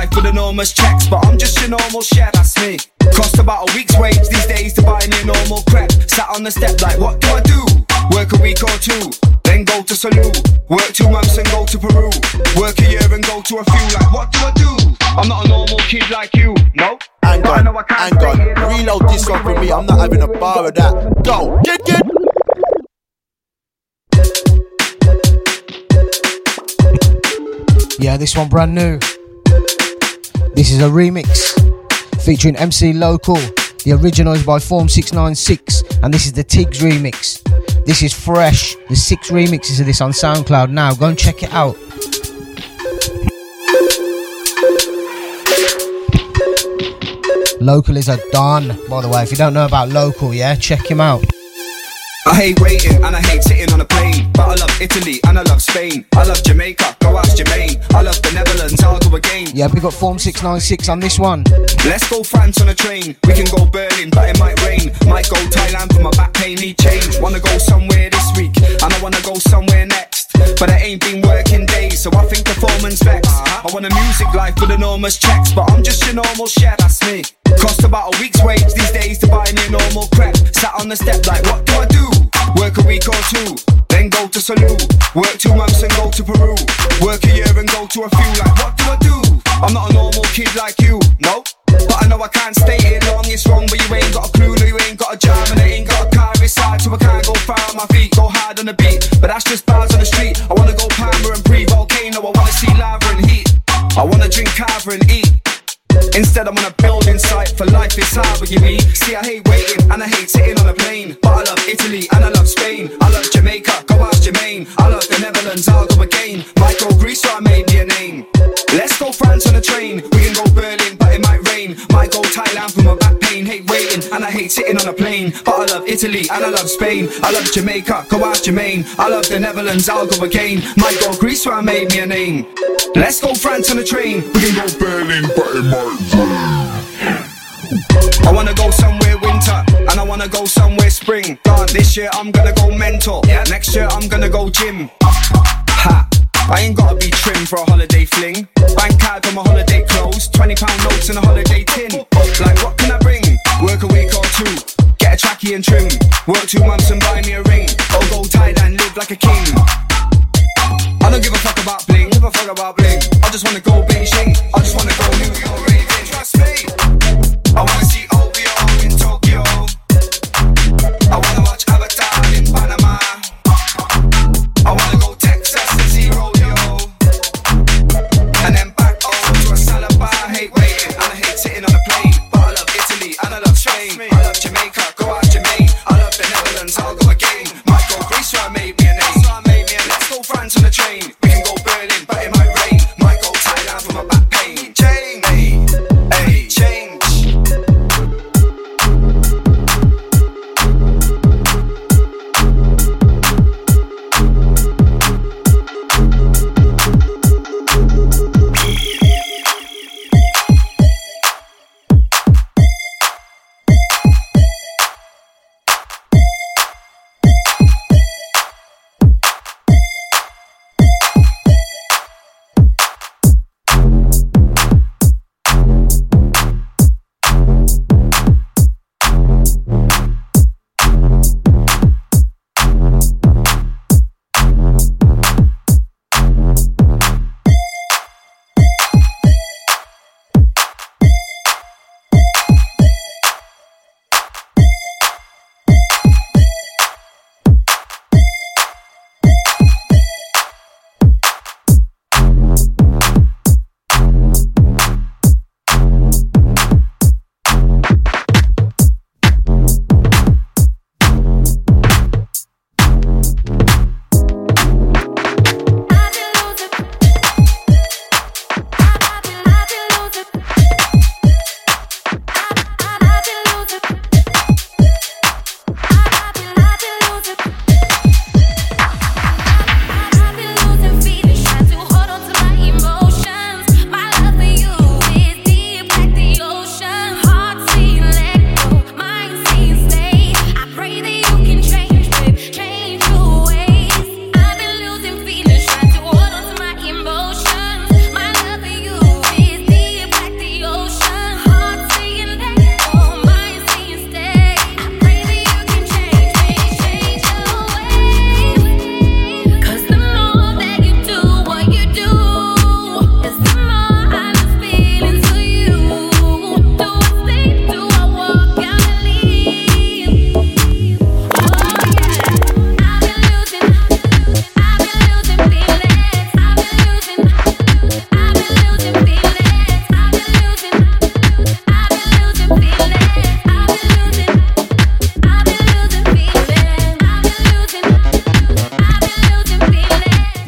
Life 0.00 0.16
with 0.16 0.26
enormous 0.26 0.72
checks, 0.72 1.06
but 1.08 1.26
I'm 1.26 1.36
just 1.36 1.60
your 1.60 1.68
normal 1.68 2.00
chef, 2.00 2.32
that's 2.32 2.56
me. 2.62 2.78
Cost 3.12 3.38
about 3.38 3.68
a 3.68 3.74
week's 3.74 3.98
wage 3.98 4.16
these 4.30 4.46
days 4.46 4.72
to 4.74 4.82
buy 4.82 5.00
me 5.10 5.20
a 5.20 5.26
normal 5.26 5.60
crepe. 5.68 5.92
Sat 6.08 6.28
on 6.34 6.42
the 6.42 6.50
step 6.50 6.80
like, 6.80 6.98
what 6.98 7.20
do 7.20 7.28
I 7.28 7.40
do? 7.42 7.60
Work 8.16 8.32
a 8.32 8.40
week 8.40 8.62
or 8.62 8.76
two, 8.80 9.10
then 9.44 9.64
go 9.64 9.82
to 9.82 9.94
Salou. 9.94 10.32
Work 10.70 10.92
two 10.94 11.10
months 11.10 11.36
and 11.36 11.46
go 11.50 11.66
to 11.66 11.78
Peru. 11.78 12.08
Work 12.56 12.78
a 12.80 12.88
year 12.88 13.08
and 13.12 13.22
go 13.24 13.42
to 13.42 13.58
a 13.58 13.64
few. 13.64 13.86
Like, 13.96 14.12
what 14.12 14.32
do 14.32 14.38
I 14.40 14.52
do? 14.56 14.72
I'm 15.20 15.28
not 15.28 15.44
a 15.44 15.48
normal 15.48 15.78
kid 15.90 16.08
like 16.10 16.34
you, 16.34 16.54
no. 16.74 16.98
Hang 17.22 17.46
on, 17.46 17.66
hang 17.88 18.16
on. 18.24 18.38
Reload 18.72 19.02
this 19.10 19.28
one 19.28 19.42
for 19.42 19.54
me. 19.60 19.70
I'm 19.70 19.84
not 19.84 20.00
having 20.00 20.22
a 20.22 20.28
bar 20.28 20.68
of 20.68 20.74
that. 20.76 20.92
Go, 21.24 21.60
get, 21.62 21.84
get. 21.84 22.06
Yeah, 27.98 28.16
this 28.16 28.34
one 28.34 28.48
brand 28.48 28.74
new. 28.74 28.98
This 30.60 30.72
is 30.72 30.82
a 30.82 30.90
remix 30.90 31.54
featuring 32.22 32.54
MC 32.54 32.92
Local. 32.92 33.36
The 33.86 33.98
original 33.98 34.34
is 34.34 34.44
by 34.44 34.58
Form 34.58 34.90
696, 34.90 35.84
and 36.02 36.12
this 36.12 36.26
is 36.26 36.34
the 36.34 36.44
Tiggs 36.44 36.80
remix. 36.80 37.42
This 37.86 38.02
is 38.02 38.12
fresh. 38.12 38.76
There's 38.86 39.02
six 39.02 39.30
remixes 39.30 39.80
of 39.80 39.86
this 39.86 40.02
on 40.02 40.10
SoundCloud 40.10 40.68
now. 40.68 40.92
Go 40.92 41.06
and 41.06 41.18
check 41.18 41.42
it 41.42 41.50
out. 41.54 41.78
Local 47.62 47.96
is 47.96 48.10
a 48.10 48.18
Don, 48.30 48.78
by 48.90 49.00
the 49.00 49.08
way. 49.08 49.22
If 49.22 49.30
you 49.30 49.38
don't 49.38 49.54
know 49.54 49.64
about 49.64 49.88
Local, 49.88 50.34
yeah, 50.34 50.56
check 50.56 50.90
him 50.90 51.00
out. 51.00 51.24
I 52.26 52.34
hate 52.34 52.60
waiting 52.60 53.02
and 53.02 53.16
I 53.16 53.20
hate 53.20 53.42
sitting 53.42 53.72
on 53.72 53.80
a 53.80 53.84
plane. 53.84 54.30
But 54.32 54.48
I 54.48 54.54
love 54.54 54.80
Italy 54.80 55.20
and 55.26 55.38
I 55.38 55.42
love 55.42 55.62
Spain. 55.62 56.04
I 56.14 56.24
love 56.24 56.42
Jamaica, 56.42 56.96
go 57.00 57.16
ask 57.16 57.36
Jermaine. 57.36 57.82
I 57.94 58.02
love 58.02 58.20
the 58.20 58.32
Netherlands, 58.32 58.82
I'll 58.82 58.98
go 58.98 59.16
again. 59.16 59.48
Yeah, 59.54 59.68
we 59.72 59.80
got 59.80 59.94
Form 59.94 60.18
696 60.18 60.88
on 60.90 61.00
this 61.00 61.18
one. 61.18 61.44
Let's 61.86 62.08
go 62.10 62.22
France 62.22 62.60
on 62.60 62.68
a 62.68 62.74
train. 62.74 63.16
We 63.26 63.32
can 63.32 63.46
go 63.46 63.64
Berlin, 63.64 64.10
but 64.10 64.28
it 64.28 64.38
might 64.38 64.60
rain. 64.62 64.92
Might 65.08 65.30
go 65.30 65.36
Thailand 65.48 65.94
for 65.94 66.02
my 66.02 66.10
back 66.10 66.34
pain, 66.34 66.56
need 66.56 66.78
change. 66.78 67.18
Wanna 67.20 67.40
go 67.40 67.56
somewhere 67.56 68.10
this 68.10 68.36
week, 68.36 68.54
and 68.58 68.92
I 68.92 69.02
wanna 69.02 69.22
go 69.22 69.34
somewhere 69.34 69.86
next. 69.86 70.19
But 70.58 70.70
I 70.70 70.78
ain't 70.78 71.00
been 71.00 71.20
working 71.22 71.66
days, 71.66 72.02
so 72.02 72.10
I 72.16 72.24
think 72.26 72.44
performance 72.44 73.02
vex. 73.02 73.28
I 73.28 73.68
want 73.72 73.86
a 73.86 73.94
music 73.94 74.32
life 74.34 74.54
with 74.60 74.70
enormous 74.70 75.18
checks, 75.18 75.52
but 75.52 75.70
I'm 75.70 75.82
just 75.82 76.04
your 76.04 76.14
normal 76.14 76.46
chef, 76.46 76.78
that's 76.78 77.00
me. 77.04 77.22
Cost 77.58 77.84
about 77.84 78.14
a 78.14 78.20
week's 78.20 78.42
wage 78.44 78.72
these 78.74 78.92
days 78.92 79.18
to 79.18 79.26
buy 79.26 79.44
me 79.52 79.66
a 79.66 79.70
normal 79.70 80.08
crepe. 80.14 80.36
Sat 80.52 80.72
on 80.78 80.88
the 80.88 80.96
step 80.96 81.26
like, 81.26 81.42
what 81.44 81.64
do 81.66 81.72
I 81.74 81.86
do? 81.86 82.04
Work 82.60 82.78
a 82.78 82.84
week 82.86 83.08
or 83.08 83.20
two, 83.32 83.56
then 83.88 84.08
go 84.08 84.28
to 84.28 84.38
Salou. 84.38 84.76
Work 85.14 85.38
two 85.38 85.54
months 85.54 85.82
and 85.82 85.92
go 85.96 86.10
to 86.10 86.22
Peru. 86.24 86.54
Work 87.00 87.24
a 87.24 87.32
year 87.32 87.52
and 87.56 87.68
go 87.68 87.86
to 87.86 87.98
a 88.04 88.10
few. 88.10 88.30
Like, 88.40 88.54
what 88.60 88.76
do 88.76 88.84
I 88.84 88.96
do? 89.00 89.16
I'm 89.62 89.72
not 89.72 89.90
a 89.90 89.92
normal 89.94 90.24
kid 90.32 90.54
like 90.56 90.80
you, 90.80 91.00
no. 91.20 91.44
But 91.66 92.04
I 92.04 92.08
know 92.08 92.20
I 92.22 92.28
can't 92.28 92.56
stay 92.56 92.78
here 92.80 93.00
long, 93.12 93.24
it's 93.26 93.46
wrong, 93.46 93.66
but 93.68 93.80
you 93.80 93.94
ain't 93.94 94.12
got 94.12 94.28
a 94.28 94.32
clue, 94.32 94.56
no, 94.56 94.64
you 94.64 94.78
ain't 94.88 94.98
got 94.98 95.14
a 95.14 95.18
jam, 95.18 95.36
and 95.52 95.60
I 95.60 95.64
ain't 95.64 95.88
got 95.88 96.06
a 96.06 96.19
inside, 96.50 96.82
so 96.82 96.92
I 96.92 96.98
can't 96.98 97.26
go 97.26 97.34
far 97.46 97.62
on 97.70 97.76
my 97.76 97.86
feet, 97.94 98.10
go 98.16 98.26
hard 98.26 98.58
on 98.58 98.66
the 98.66 98.74
beat. 98.74 99.06
But 99.20 99.28
that's 99.28 99.44
just 99.44 99.66
bars 99.66 99.92
on 99.92 100.00
the 100.00 100.06
street. 100.06 100.34
I 100.50 100.54
wanna 100.54 100.74
go 100.74 100.86
Palmer 100.98 101.32
and 101.34 101.44
pre 101.44 101.64
volcano, 101.66 102.18
I 102.18 102.32
wanna 102.34 102.52
see 102.58 102.72
lava 102.74 103.06
and 103.14 103.30
heat. 103.30 103.46
I 103.96 104.02
wanna 104.04 104.28
drink 104.28 104.50
carver 104.56 104.92
and 104.92 105.04
eat. 105.10 105.30
Instead, 106.14 106.48
I'm 106.48 106.58
on 106.58 106.64
a 106.64 106.74
building 106.82 107.18
site 107.18 107.50
for 107.56 107.66
life 107.66 107.96
is 107.98 108.10
hard 108.10 108.40
with 108.40 108.50
you 108.50 108.60
me. 108.60 108.78
See, 108.98 109.14
I 109.14 109.22
hate 109.22 109.46
waiting 109.48 109.82
and 109.90 110.02
I 110.02 110.08
hate 110.08 110.28
sitting 110.28 110.58
on 110.58 110.68
a 110.68 110.74
plane. 110.74 111.16
But 111.22 111.32
I 111.38 111.42
love 111.50 111.62
Italy 111.68 112.08
and 112.12 112.24
I 112.24 112.30
love 112.30 112.48
Spain. 112.48 112.90
I 113.00 113.08
love 113.10 113.30
Jamaica, 113.30 113.69
ask 114.02 114.22
Jermaine. 114.22 114.66
I 114.78 114.88
love 114.88 115.06
the 115.08 115.18
Netherlands, 115.20 115.68
I'll 115.68 115.86
go 115.86 116.02
again. 116.02 116.44
Might 116.58 116.78
go 116.78 116.88
Greece, 116.98 117.22
so 117.22 117.30
I 117.30 117.40
made 117.40 117.66
me 117.68 117.80
a 117.80 117.86
name. 117.86 118.26
Let's 118.72 118.98
go 118.98 119.12
France 119.12 119.46
on 119.46 119.54
a 119.56 119.60
train. 119.60 120.02
We 120.12 120.18
can 120.24 120.34
go 120.34 120.44
Berlin, 120.54 120.96
but 120.98 121.14
it 121.14 121.22
might 121.22 121.42
rain. 121.48 121.76
Might 121.92 122.12
go 122.12 122.22
Thailand 122.22 122.72
for 122.72 122.82
my 122.82 122.94
back 122.94 123.20
pain. 123.20 123.44
Hate 123.44 123.68
waiting 123.70 124.02
and 124.12 124.24
I 124.24 124.30
hate 124.30 124.52
sitting 124.52 124.76
on 124.78 124.86
a 124.88 124.92
plane. 124.92 125.32
But 125.44 125.54
I 125.54 125.64
love 125.74 125.88
Italy 125.88 126.28
and 126.30 126.44
I 126.44 126.50
love 126.50 126.68
Spain. 126.68 127.08
I 127.22 127.32
love 127.32 127.50
Jamaica, 127.52 128.06
go 128.08 128.24
ask 128.24 128.44
Jermaine. 128.44 128.84
I 128.98 129.08
love 129.08 129.28
the 129.28 129.40
Netherlands, 129.40 129.88
I'll 129.88 130.06
go 130.06 130.24
again. 130.24 130.62
Might 130.76 130.98
go 131.00 131.16
Greece, 131.18 131.42
so 131.42 131.52
I 131.52 131.60
made 131.60 131.90
me 131.90 132.00
a 132.00 132.06
name. 132.06 132.46
Let's 132.94 133.20
go 133.20 133.34
France 133.34 133.70
on 133.70 133.78
a 133.78 133.84
train. 133.84 134.22
We 134.32 134.40
can 134.40 134.54
go 134.54 134.66
Berlin, 134.78 135.24
but 135.36 135.48
it 135.56 135.64
might 135.64 136.14
rain. 136.14 137.26
I 138.26 138.32
wanna 138.32 138.54
go 138.54 138.70
somewhere 138.70 139.18
winter, 139.18 139.64
wanna 140.10 140.26
go 140.26 140.44
somewhere 140.44 140.90
spring. 140.90 141.38
This 141.72 141.96
year 141.96 142.10
I'm 142.12 142.32
gonna 142.32 142.52
go 142.52 142.68
mental. 142.76 143.22
Yeah. 143.28 143.44
Next 143.48 143.76
year 143.76 143.86
I'm 143.92 144.08
gonna 144.08 144.28
go 144.28 144.50
gym. 144.50 144.90
Ha! 145.02 146.08
I 146.50 146.62
ain't 146.62 146.76
gotta 146.76 146.96
be 146.96 147.10
trim 147.10 147.46
for 147.46 147.60
a 147.62 147.64
holiday 147.70 148.04
fling. 148.06 148.48
Bank 148.74 148.98
card 148.98 149.24
for 149.24 149.32
my 149.32 149.42
holiday 149.42 149.86
clothes, 149.86 150.26
20 150.26 150.56
pound 150.56 150.82
notes 150.82 151.10
and 151.10 151.18
a 151.18 151.20
holiday 151.20 151.62
tin. 151.62 151.92
Like, 152.42 152.58
what 152.58 152.76
can 152.76 152.90
I 152.90 152.98
bring? 152.98 153.22
Work 153.62 153.84
a 153.84 153.86
week 153.94 154.10
or 154.18 154.26
two, 154.34 154.50
get 154.98 155.14
a 155.14 155.26
trackie 155.26 155.54
and 155.54 155.62
trim. 155.62 155.86
Work 156.26 156.42
two 156.50 156.64
months 156.66 156.90
and 156.90 157.00
buy 157.00 157.22
me 157.22 157.34
a 157.34 157.42
ring. 157.44 157.70
Or 157.94 158.02
go 158.10 158.24
tied 158.24 158.58
and 158.62 158.76
live 158.82 158.96
like 158.96 159.12
a 159.12 159.16
king. 159.16 159.46
I 161.06 161.08
don't 161.08 161.22
give 161.22 161.32
a 161.32 161.38
fuck 161.38 161.62
about 161.62 161.86
bling, 161.86 162.10
give 162.10 162.24
a 162.24 162.32
fuck 162.32 162.50
about 162.50 162.76
bling. 162.76 162.98
I 163.22 163.30
just 163.30 163.46
wanna 163.46 163.60
go 163.60 163.86
Beijing, 163.86 164.34
I 164.52 164.58
just 164.58 164.74
wanna 164.74 164.90
go 164.98 165.06
New 165.22 165.30
York, 165.38 165.60
raving, 165.70 166.06
trust 166.10 166.34
me. 166.36 166.66
I 167.54 167.62
wanna 167.62 167.84
see 167.86 167.99
mind. 190.90 191.19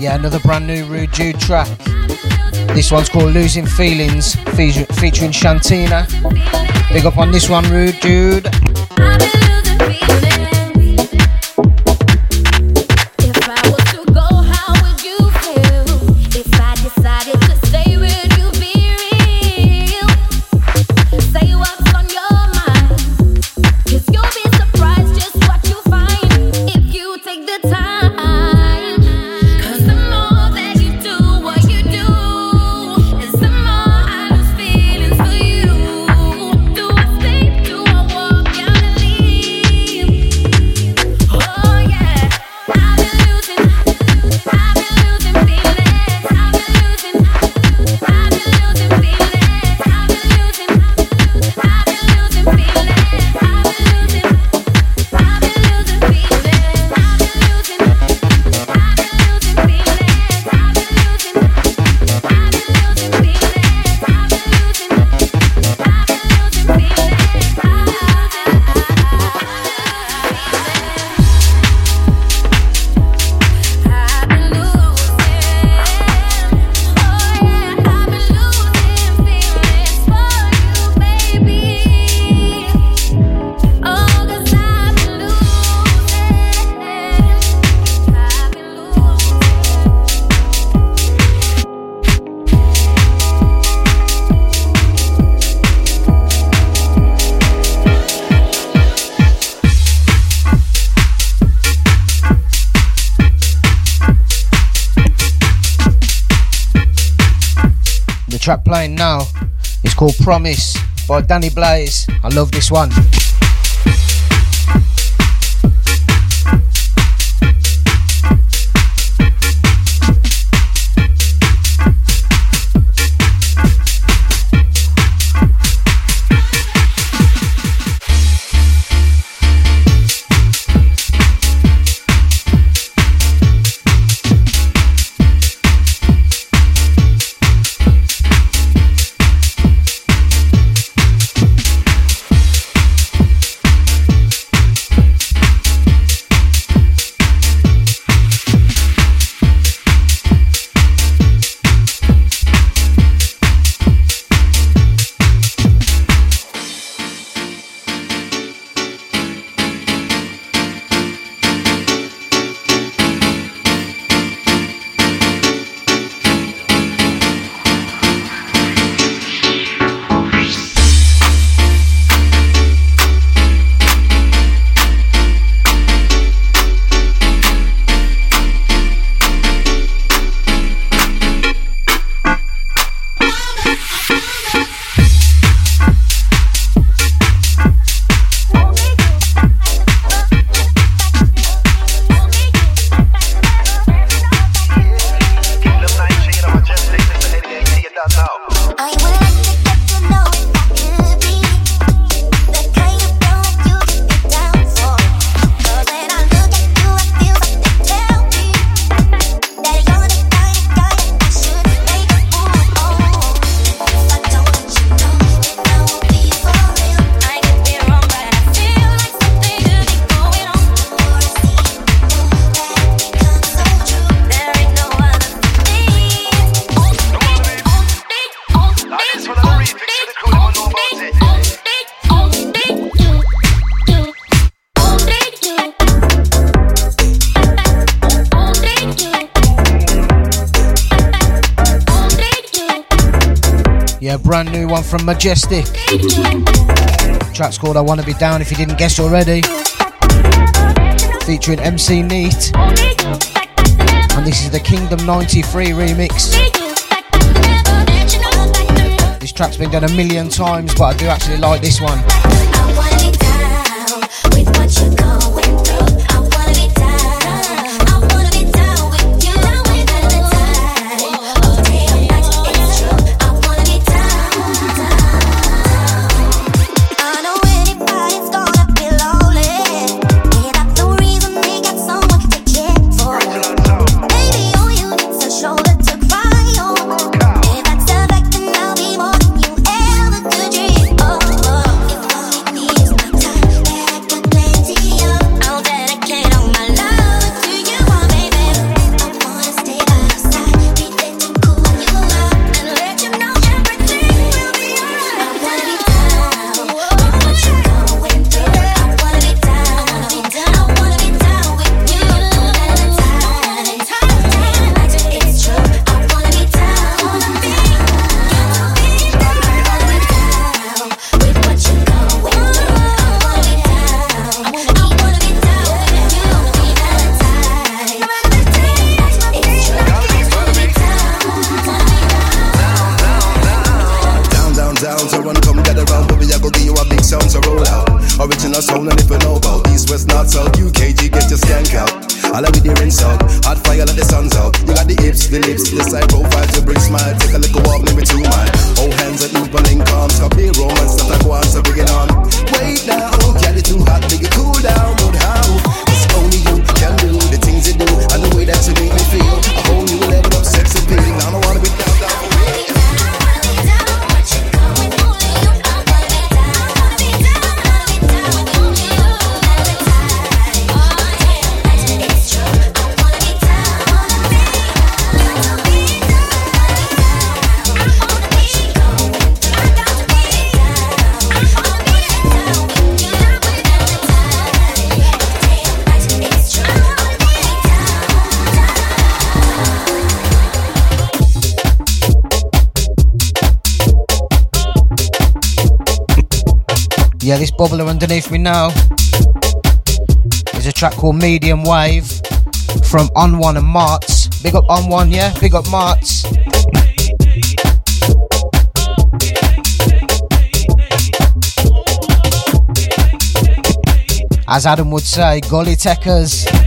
Yeah, 0.02 0.16
another 0.16 0.40
brand 0.40 0.66
new 0.66 0.84
Rude 0.86 1.12
dude 1.12 1.38
track. 1.38 1.68
This 2.74 2.90
one's 2.90 3.08
called 3.08 3.34
Losing 3.34 3.64
Feelings, 3.64 4.34
featuring 4.56 5.30
Shantina. 5.30 6.08
Big 6.88 7.06
up 7.06 7.18
on 7.18 7.30
this 7.30 7.48
one, 7.48 7.62
Rude 7.70 8.00
Dude. 8.00 8.48
Promise 110.32 110.78
by 111.06 111.20
Danny 111.20 111.50
Blaze. 111.50 112.06
I 112.24 112.28
love 112.28 112.50
this 112.52 112.70
one. 112.70 112.88
Brand 244.32 244.50
new 244.50 244.66
one 244.66 244.82
from 244.82 245.04
Majestic. 245.04 245.66
Track's 247.34 247.58
called 247.58 247.76
I 247.76 247.82
Wanna 247.82 248.02
Be 248.02 248.14
Down 248.14 248.40
if 248.40 248.50
you 248.50 248.56
didn't 248.56 248.78
guess 248.78 248.98
already. 248.98 249.42
Featuring 251.26 251.60
MC 251.60 252.00
Neat. 252.00 252.50
And 252.56 254.26
this 254.26 254.42
is 254.42 254.50
the 254.50 254.58
Kingdom 254.64 255.04
93 255.04 255.66
remix. 255.66 256.32
This 259.20 259.32
track's 259.32 259.58
been 259.58 259.70
done 259.70 259.84
a 259.84 259.92
million 259.92 260.30
times, 260.30 260.74
but 260.76 260.84
I 260.84 260.96
do 260.96 261.08
actually 261.08 261.36
like 261.36 261.60
this 261.60 261.82
one. 261.82 263.21
now 398.42 398.68
is 400.54 400.66
a 400.66 400.72
track 400.72 400.92
called 400.94 401.16
Medium 401.16 401.62
Wave 401.62 402.06
from 402.84 403.08
ON1 403.16 403.56
and 403.56 403.66
Marts. 403.66 404.26
Big 404.42 404.54
up 404.54 404.66
ON1, 404.66 405.14
yeah? 405.14 405.32
Big 405.38 405.54
up 405.54 405.68
Marts. 405.70 406.24
As 414.48 414.66
Adam 414.66 414.90
would 414.90 415.02
say, 415.02 415.40
golly 415.48 415.76
techers. 415.76 416.61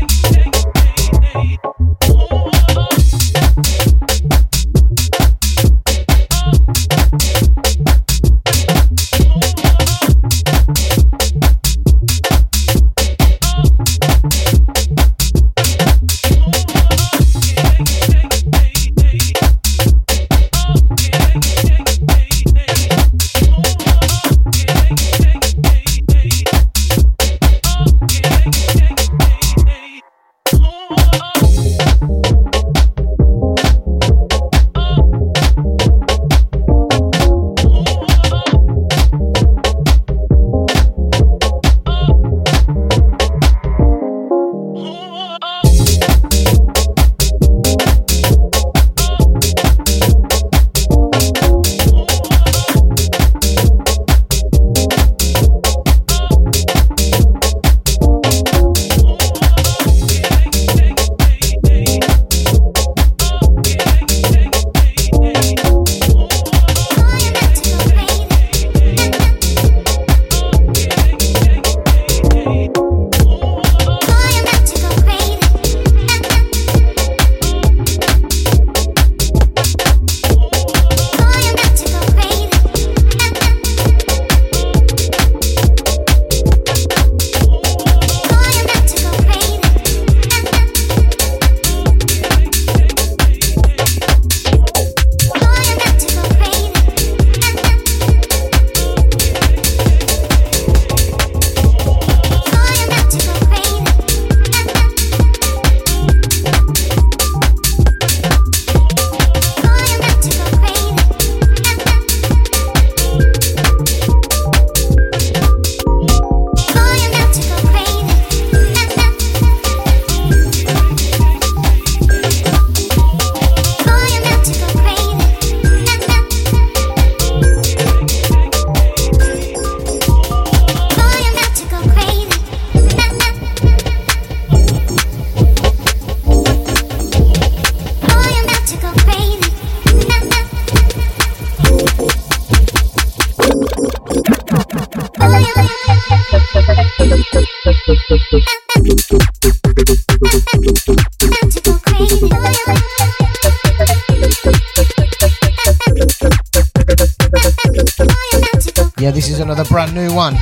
new 159.96 160.14
one. 160.14 160.36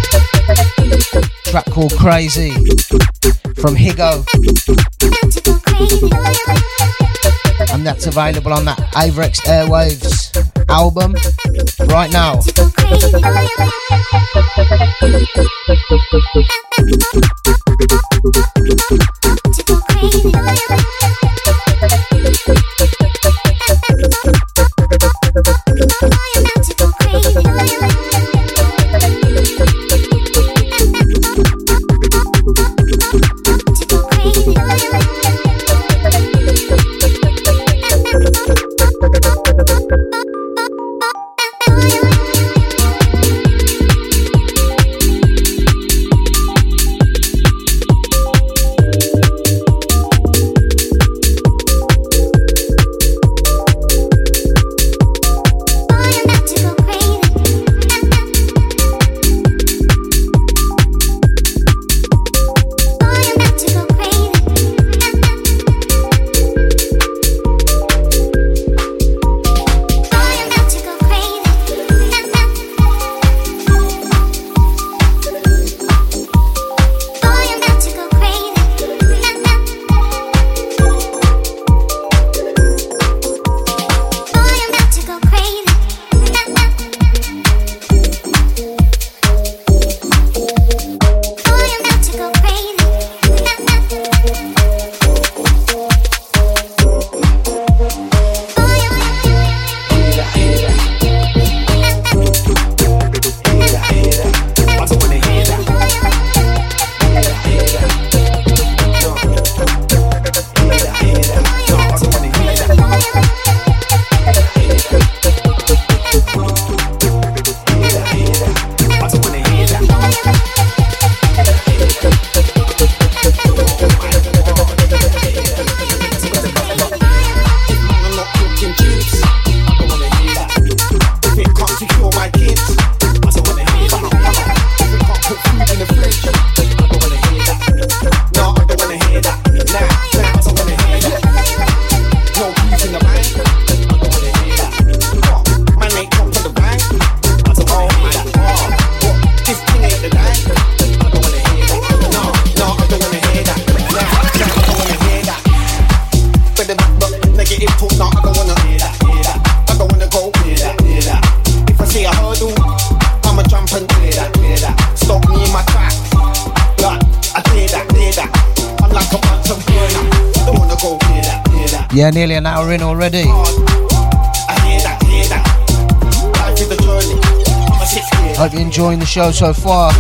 Track 1.46 1.66
called 1.66 1.94
Crazy 1.96 2.50
from 3.62 3.76
Higo. 3.76 4.26
And 7.72 7.86
that's 7.86 8.08
available 8.08 8.52
on 8.52 8.66
that 8.66 8.80
Avrex 8.94 9.42
Airwaves 9.46 10.34
album 10.70 11.14
right 11.88 12.12
now. 12.12 12.40
show 179.14 179.30
so 179.30 179.54
far. 179.54 179.92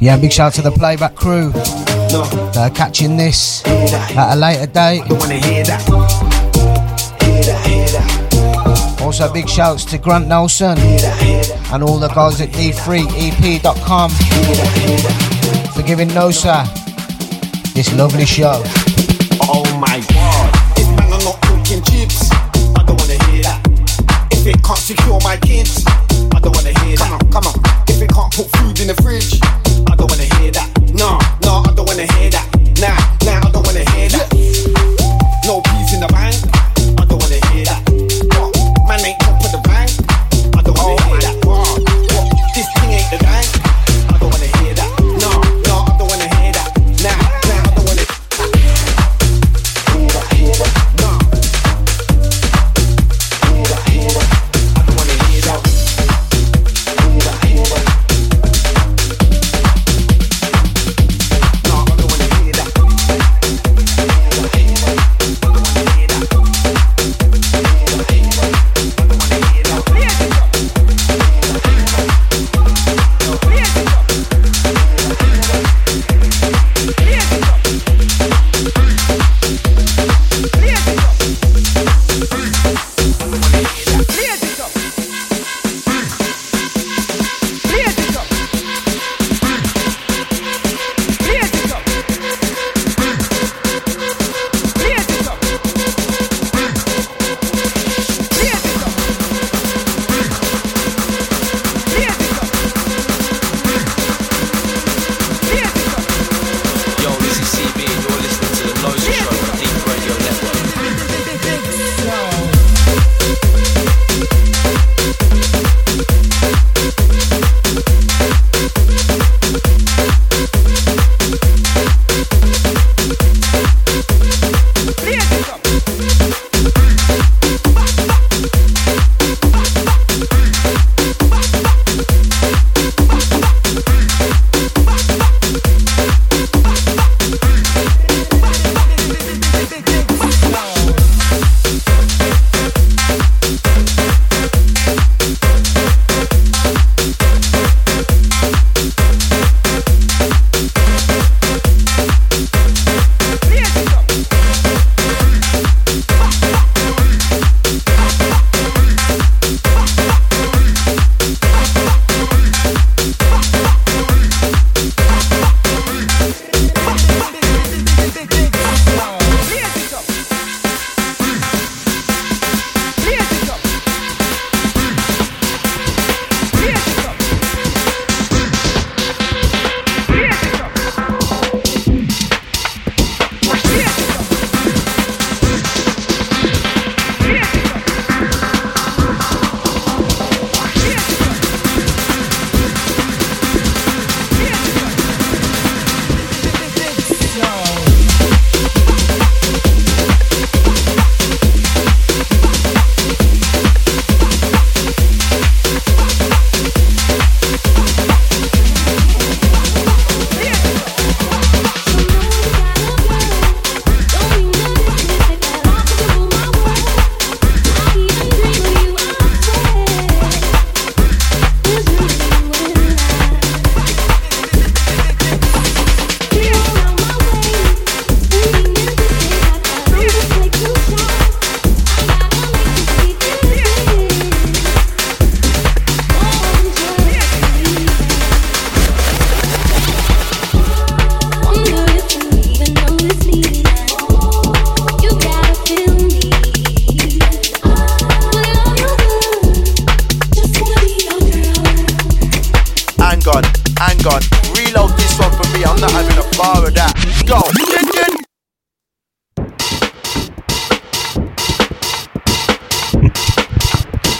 Yeah, 0.00 0.16
big 0.16 0.32
shout 0.32 0.46
out 0.46 0.54
to 0.54 0.62
the 0.62 0.70
playback 0.70 1.14
crew 1.14 1.50
that 1.50 2.56
are 2.56 2.70
catching 2.70 3.18
this 3.18 3.62
at 3.66 4.32
a 4.32 4.36
later 4.36 4.64
date. 4.64 5.02
Also, 9.02 9.30
big 9.30 9.46
shouts 9.46 9.84
to 9.84 9.98
Grant 9.98 10.26
Nelson 10.26 10.78
and 10.78 11.82
all 11.82 11.98
the 11.98 12.08
guys 12.08 12.40
at 12.40 12.48
d3ep.com 12.48 15.27
giving 15.88 16.08
NOSA 16.08 16.66
this 17.72 17.94
lovely 17.94 18.26
show. 18.26 18.77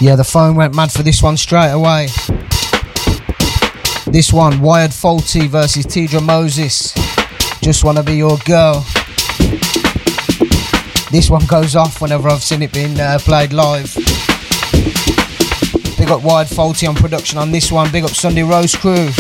Yeah, 0.09 0.17
the 0.17 0.25
phone 0.25 0.55
went 0.55 0.75
mad 0.75 0.91
for 0.91 1.03
this 1.03 1.23
one 1.23 1.37
straight 1.37 1.71
away. 1.71 2.07
This 4.07 4.33
one, 4.33 4.63
Wired 4.63 4.95
Faulty 4.95 5.49
versus 5.49 5.85
Tidra 5.85 6.25
Moses. 6.25 6.95
Just 7.61 7.85
wanna 7.85 8.03
be 8.03 8.17
your 8.17 8.39
girl. 8.47 8.87
This 11.11 11.29
one 11.29 11.45
goes 11.45 11.77
off 11.77 12.01
whenever 12.01 12.31
I've 12.31 12.43
seen 12.43 12.63
it 12.63 12.73
being 12.73 12.99
uh, 12.99 13.19
played 13.21 13.53
live. 13.53 13.95
Big 15.99 16.09
up 16.09 16.23
Wired 16.23 16.49
Faulty 16.49 16.87
on 16.87 16.95
production 16.95 17.37
on 17.37 17.51
this 17.51 17.71
one. 17.71 17.93
Big 17.93 18.05
up 18.05 18.13
Sunday 18.13 18.45
Rose 18.45 18.75
Crew. 18.75 19.11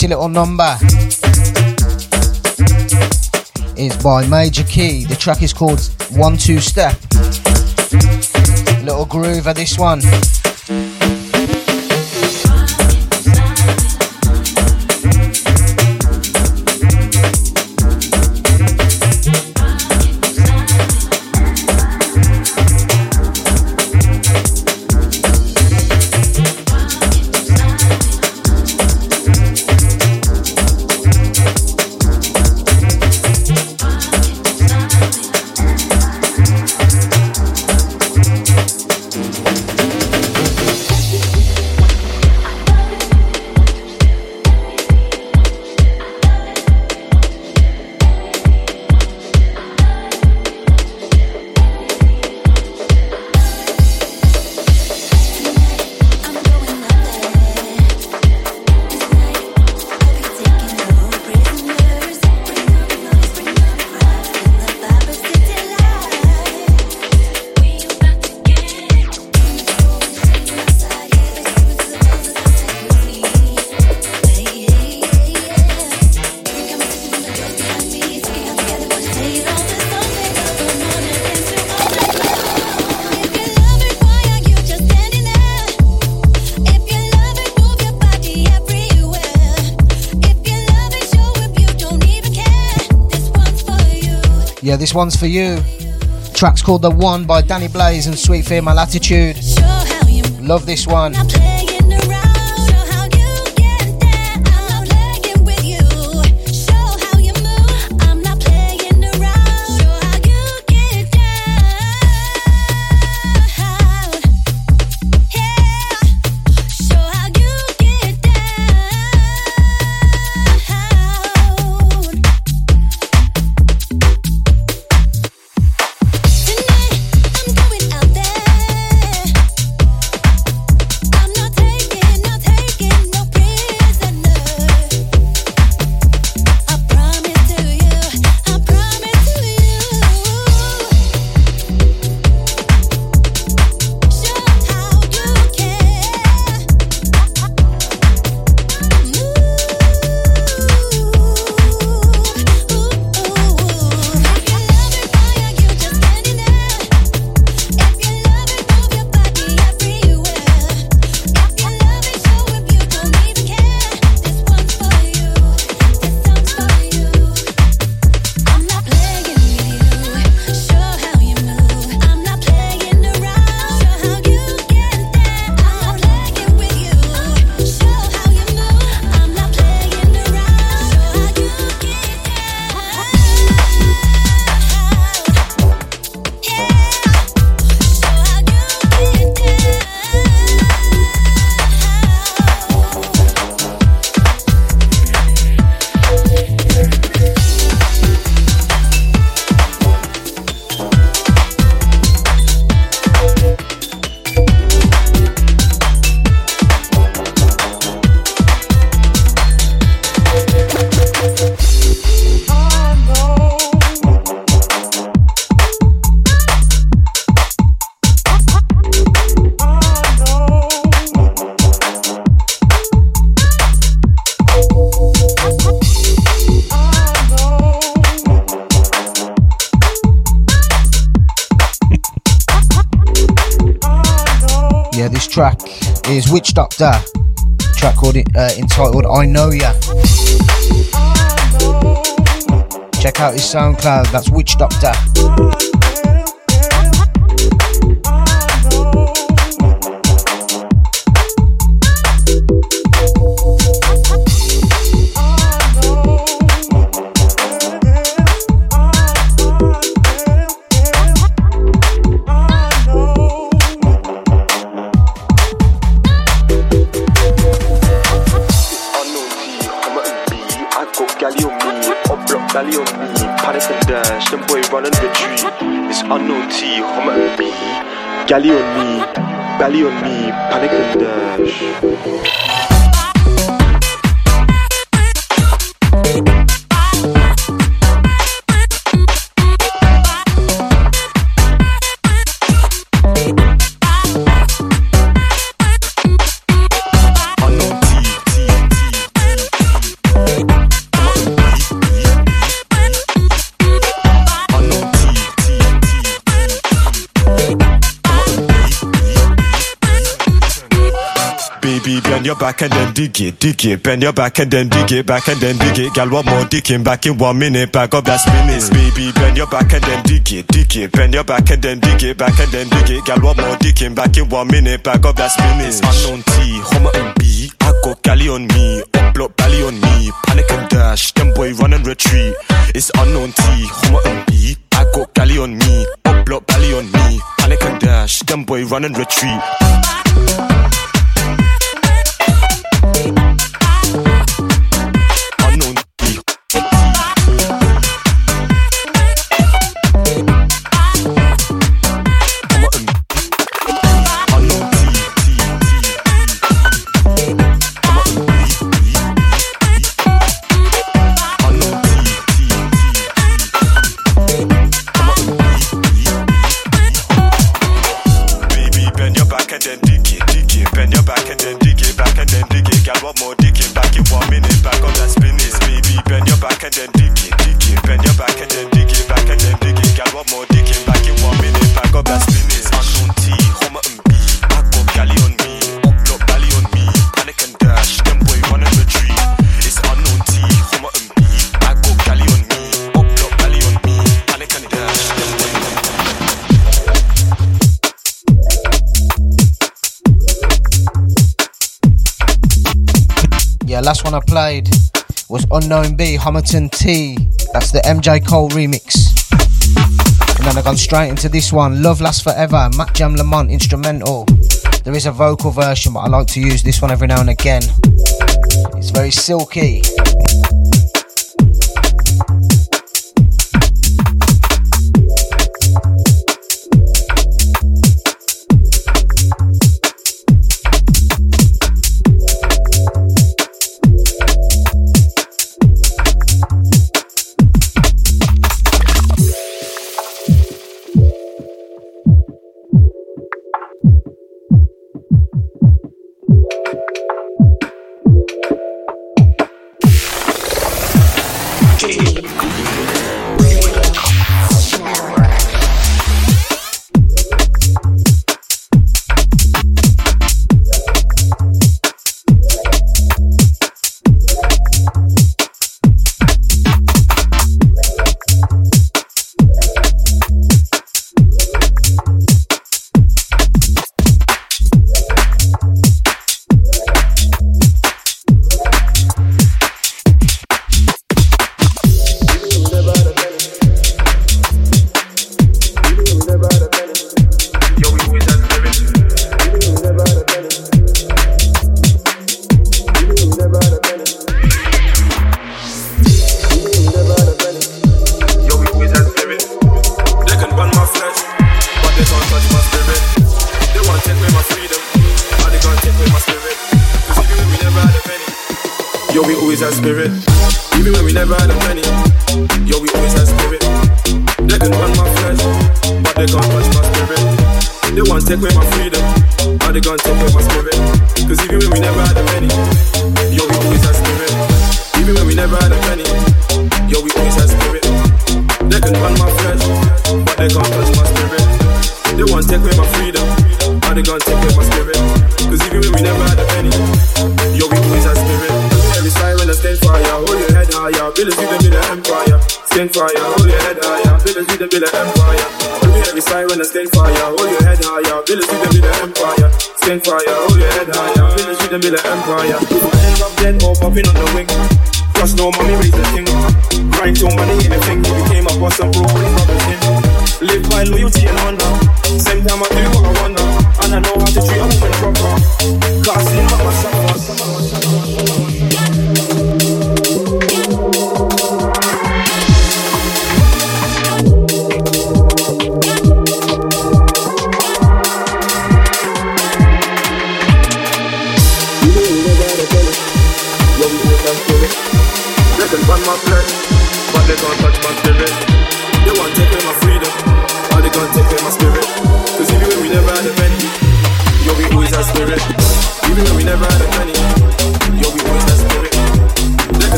Little 0.00 0.28
number 0.28 0.78
is 3.76 3.94
by 4.02 4.26
Major 4.26 4.64
Key. 4.64 5.04
The 5.04 5.16
track 5.18 5.42
is 5.42 5.52
called 5.52 5.80
One 6.12 6.38
Two 6.38 6.60
Step. 6.60 6.96
Little 8.82 9.04
groover, 9.06 9.54
this 9.54 9.78
one. 9.78 10.00
One's 94.94 95.16
for 95.16 95.26
you. 95.26 95.58
Track's 96.34 96.62
called 96.62 96.82
The 96.82 96.90
One 96.90 97.24
by 97.24 97.42
Danny 97.42 97.68
Blaze 97.68 98.06
and 98.06 98.18
Sweet 98.18 98.44
Female 98.46 98.78
Attitude. 98.78 99.36
Love 100.40 100.66
this 100.66 100.86
one. 100.86 101.14
Entitled 238.82 239.06
I 239.06 239.26
Know 239.26 239.50
Ya. 239.50 239.72
Check 243.00 243.20
out 243.20 243.32
his 243.32 243.42
SoundCloud. 243.42 244.10
That's 244.10 244.30
Witch 244.30 244.56
Doctor. 244.56 245.71
Galley 278.32 278.48
on 278.50 278.64
me, 278.78 278.98
galley 279.58 279.84
on 279.84 279.94
me, 280.02 280.30
panic 280.48 280.72
and 280.72 281.00
dash. 281.00 282.51
your 312.32 312.38
back 312.38 312.62
and 312.62 312.72
then 312.72 312.92
dig 312.94 313.20
it, 313.20 313.38
dig 313.38 313.64
it. 313.66 313.82
Bend 313.82 314.02
your 314.02 314.12
back 314.12 314.38
and 314.38 314.50
then 314.50 314.68
dig 314.68 314.92
it, 314.92 315.06
back 315.06 315.28
and 315.28 315.40
then 315.40 315.56
dig 315.58 315.78
it. 315.78 315.94
Girl, 315.94 316.08
what 316.08 316.24
more 316.24 316.44
digging? 316.44 316.82
back 316.82 317.04
in 317.06 317.18
one 317.18 317.38
minute, 317.38 317.72
back 317.72 317.94
up 317.94 318.04
that 318.04 318.18
spinach, 318.18 318.70
baby. 318.72 319.12
Bend 319.12 319.36
your 319.36 319.46
back 319.46 319.72
and 319.72 319.84
then 319.84 320.02
dig 320.04 320.32
it, 320.32 320.46
dig 320.48 320.76
it. 320.76 320.92
Bend 320.92 321.14
your 321.14 321.24
back 321.24 321.50
and 321.50 321.62
then 321.62 321.80
dig 321.80 322.02
it, 322.02 322.16
back 322.16 322.38
and 322.38 322.50
then 322.52 322.68
dig 322.68 322.90
it. 322.90 323.04
Girl, 323.04 323.20
what 323.20 323.36
more 323.36 323.56
digging? 323.58 323.94
back 323.94 324.16
in 324.16 324.28
one 324.28 324.48
minute, 324.48 324.82
back 324.82 325.04
up 325.04 325.16
that 325.16 325.28
spinach. 325.28 325.82
Unknown 325.84 326.22
T, 326.22 326.32
Homerton 326.72 327.18
B. 327.18 327.50
I 327.60 327.72
got 327.84 328.02
galley 328.02 328.28
on 328.28 328.46
me, 328.46 328.82
up 328.94 329.14
block 329.14 329.36
belly 329.36 329.62
on 329.62 329.74
me. 329.80 330.10
Panic 330.26 330.50
and 330.50 330.68
dash, 330.70 331.12
them 331.12 331.34
boy 331.34 331.52
run 331.54 331.74
and 331.74 331.86
retreat. 331.86 332.34
It's 332.74 332.90
unknown 332.96 333.32
T, 333.32 333.42
Homerton 333.42 334.26
B. 334.26 334.56
I 334.72 334.84
got 334.94 335.12
galley 335.14 335.38
on 335.38 335.58
me, 335.58 335.86
up 336.04 336.24
block 336.24 336.46
belly 336.46 336.72
on 336.72 336.86
me. 336.90 337.20
Panic 337.38 337.62
and 337.64 337.80
dash, 337.80 338.20
them 338.20 338.44
boy 338.44 338.64
run 338.64 338.84
and 338.84 338.96
retreat. 338.96 340.81
Yeah, 403.72 403.80
last 403.80 404.04
one 404.04 404.12
I 404.12 404.20
played 404.20 404.68
was 405.30 405.46
Unknown 405.50 405.96
B, 405.96 406.18
Hamilton 406.18 406.68
T. 406.68 407.16
That's 407.54 407.70
the 407.72 407.80
MJ 407.86 408.20
Cole 408.22 408.50
remix. 408.50 409.08
And 410.36 410.46
then 410.46 410.58
I've 410.58 410.64
gone 410.64 410.76
straight 410.76 411.08
into 411.08 411.30
this 411.30 411.54
one, 411.54 411.82
Love 411.82 412.02
Lasts 412.02 412.20
Forever, 412.22 412.68
Matt 412.76 412.92
Jam 412.94 413.16
Lamont 413.16 413.50
instrumental. 413.50 414.26
There 414.84 414.94
is 414.94 415.06
a 415.06 415.10
vocal 415.10 415.52
version, 415.52 415.94
but 415.94 416.00
I 416.00 416.08
like 416.08 416.26
to 416.26 416.40
use 416.42 416.62
this 416.62 416.82
one 416.82 416.90
every 416.90 417.06
now 417.06 417.20
and 417.20 417.30
again. 417.30 417.62
It's 418.76 418.90
very 418.90 419.10
silky. 419.10 419.80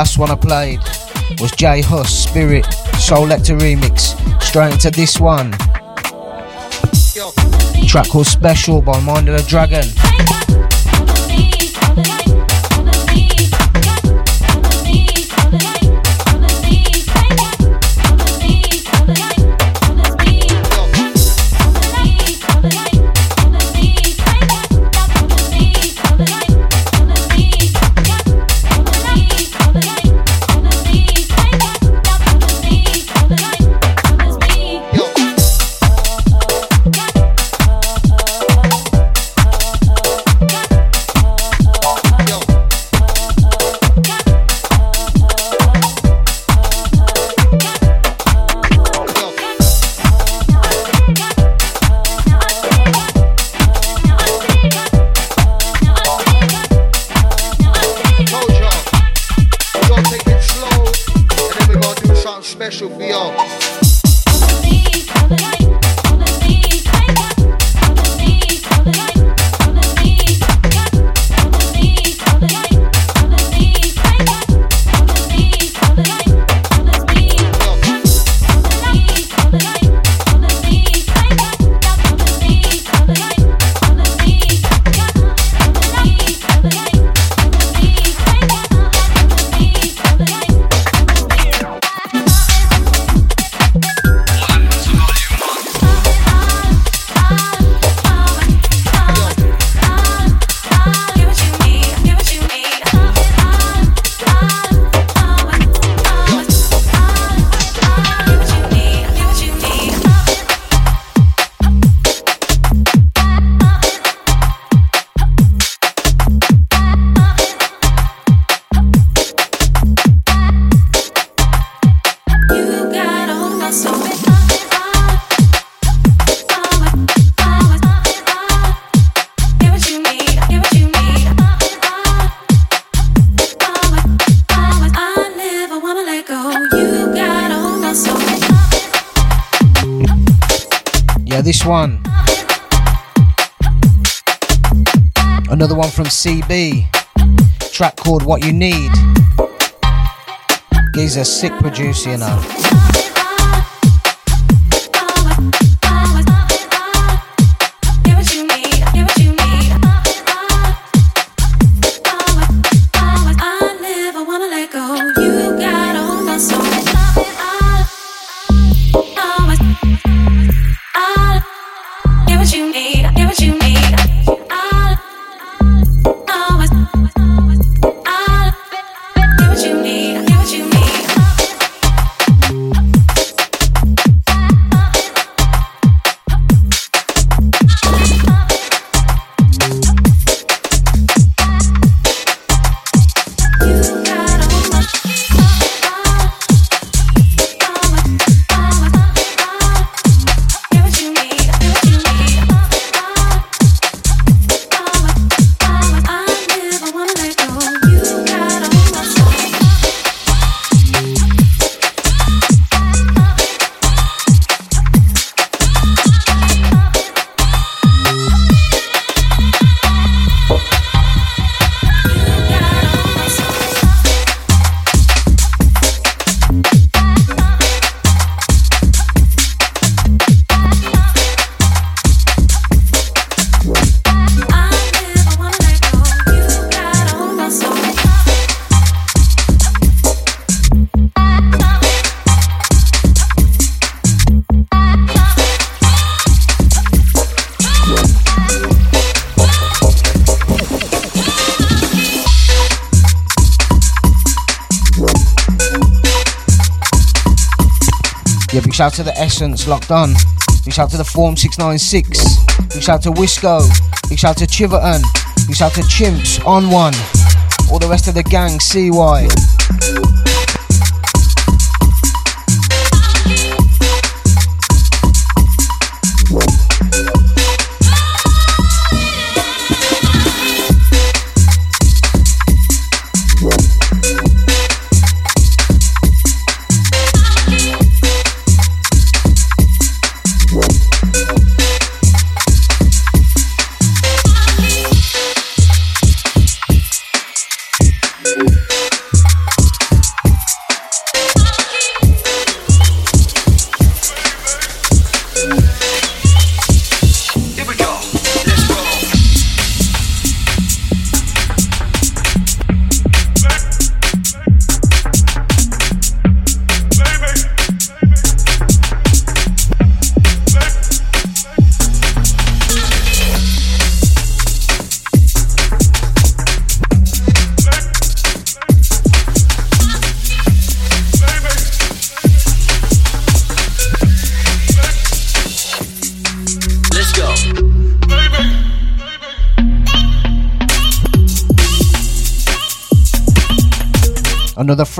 Last 0.00 0.16
one 0.16 0.30
I 0.30 0.34
played 0.34 0.78
was 1.42 1.50
J 1.50 1.82
Hus 1.82 2.08
Spirit 2.08 2.64
Soul 2.98 3.26
remix. 3.26 4.16
Straight 4.42 4.72
into 4.72 4.90
this 4.90 5.20
one. 5.20 5.50
Track 7.86 8.08
called 8.08 8.26
Special 8.26 8.80
by 8.80 8.98
Mind 9.00 9.28
of 9.28 9.36
the 9.36 9.46
Dragon. 9.46 9.84
CB. 146.50 147.72
Track 147.72 147.94
called 147.96 148.24
What 148.24 148.44
You 148.44 148.52
Need. 148.52 148.90
He's 150.96 151.16
a 151.16 151.24
sick 151.24 151.52
producer, 151.60 152.10
you 152.10 152.16
know. 152.18 152.89
Shout 258.80 258.94
to 258.94 259.02
the 259.02 259.14
Essence 259.18 259.68
locked 259.68 259.90
on. 259.90 260.14
Big 260.64 260.72
shout 260.72 260.88
to 260.88 260.96
the 260.96 261.04
Form 261.04 261.36
696. 261.36 262.68
Big 262.72 262.82
shout 262.82 263.02
to 263.02 263.10
Wisco. 263.10 263.60
Big 264.08 264.18
shout 264.18 264.38
to 264.38 264.46
Chiverton. 264.46 265.02
Big 265.46 265.54
shout 265.54 265.74
to 265.74 265.82
Chimps 265.82 266.38
ON1. 266.38 267.70
All 267.70 267.78
the 267.78 267.86
rest 267.86 268.08
of 268.08 268.14
the 268.14 268.22
gang, 268.22 268.58
CY. 268.58 269.99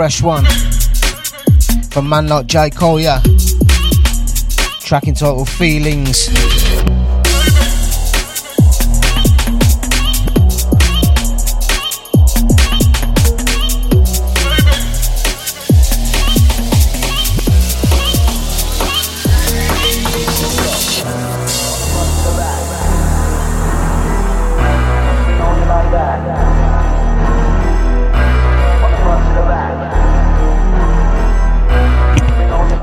Fresh 0.01 0.23
one 0.23 0.47
from 1.91 2.09
man 2.09 2.27
like 2.27 2.47
J. 2.47 2.71
Collier. 2.71 3.21
Track 4.81 5.07
entitled 5.09 5.47
Feelings. 5.47 6.60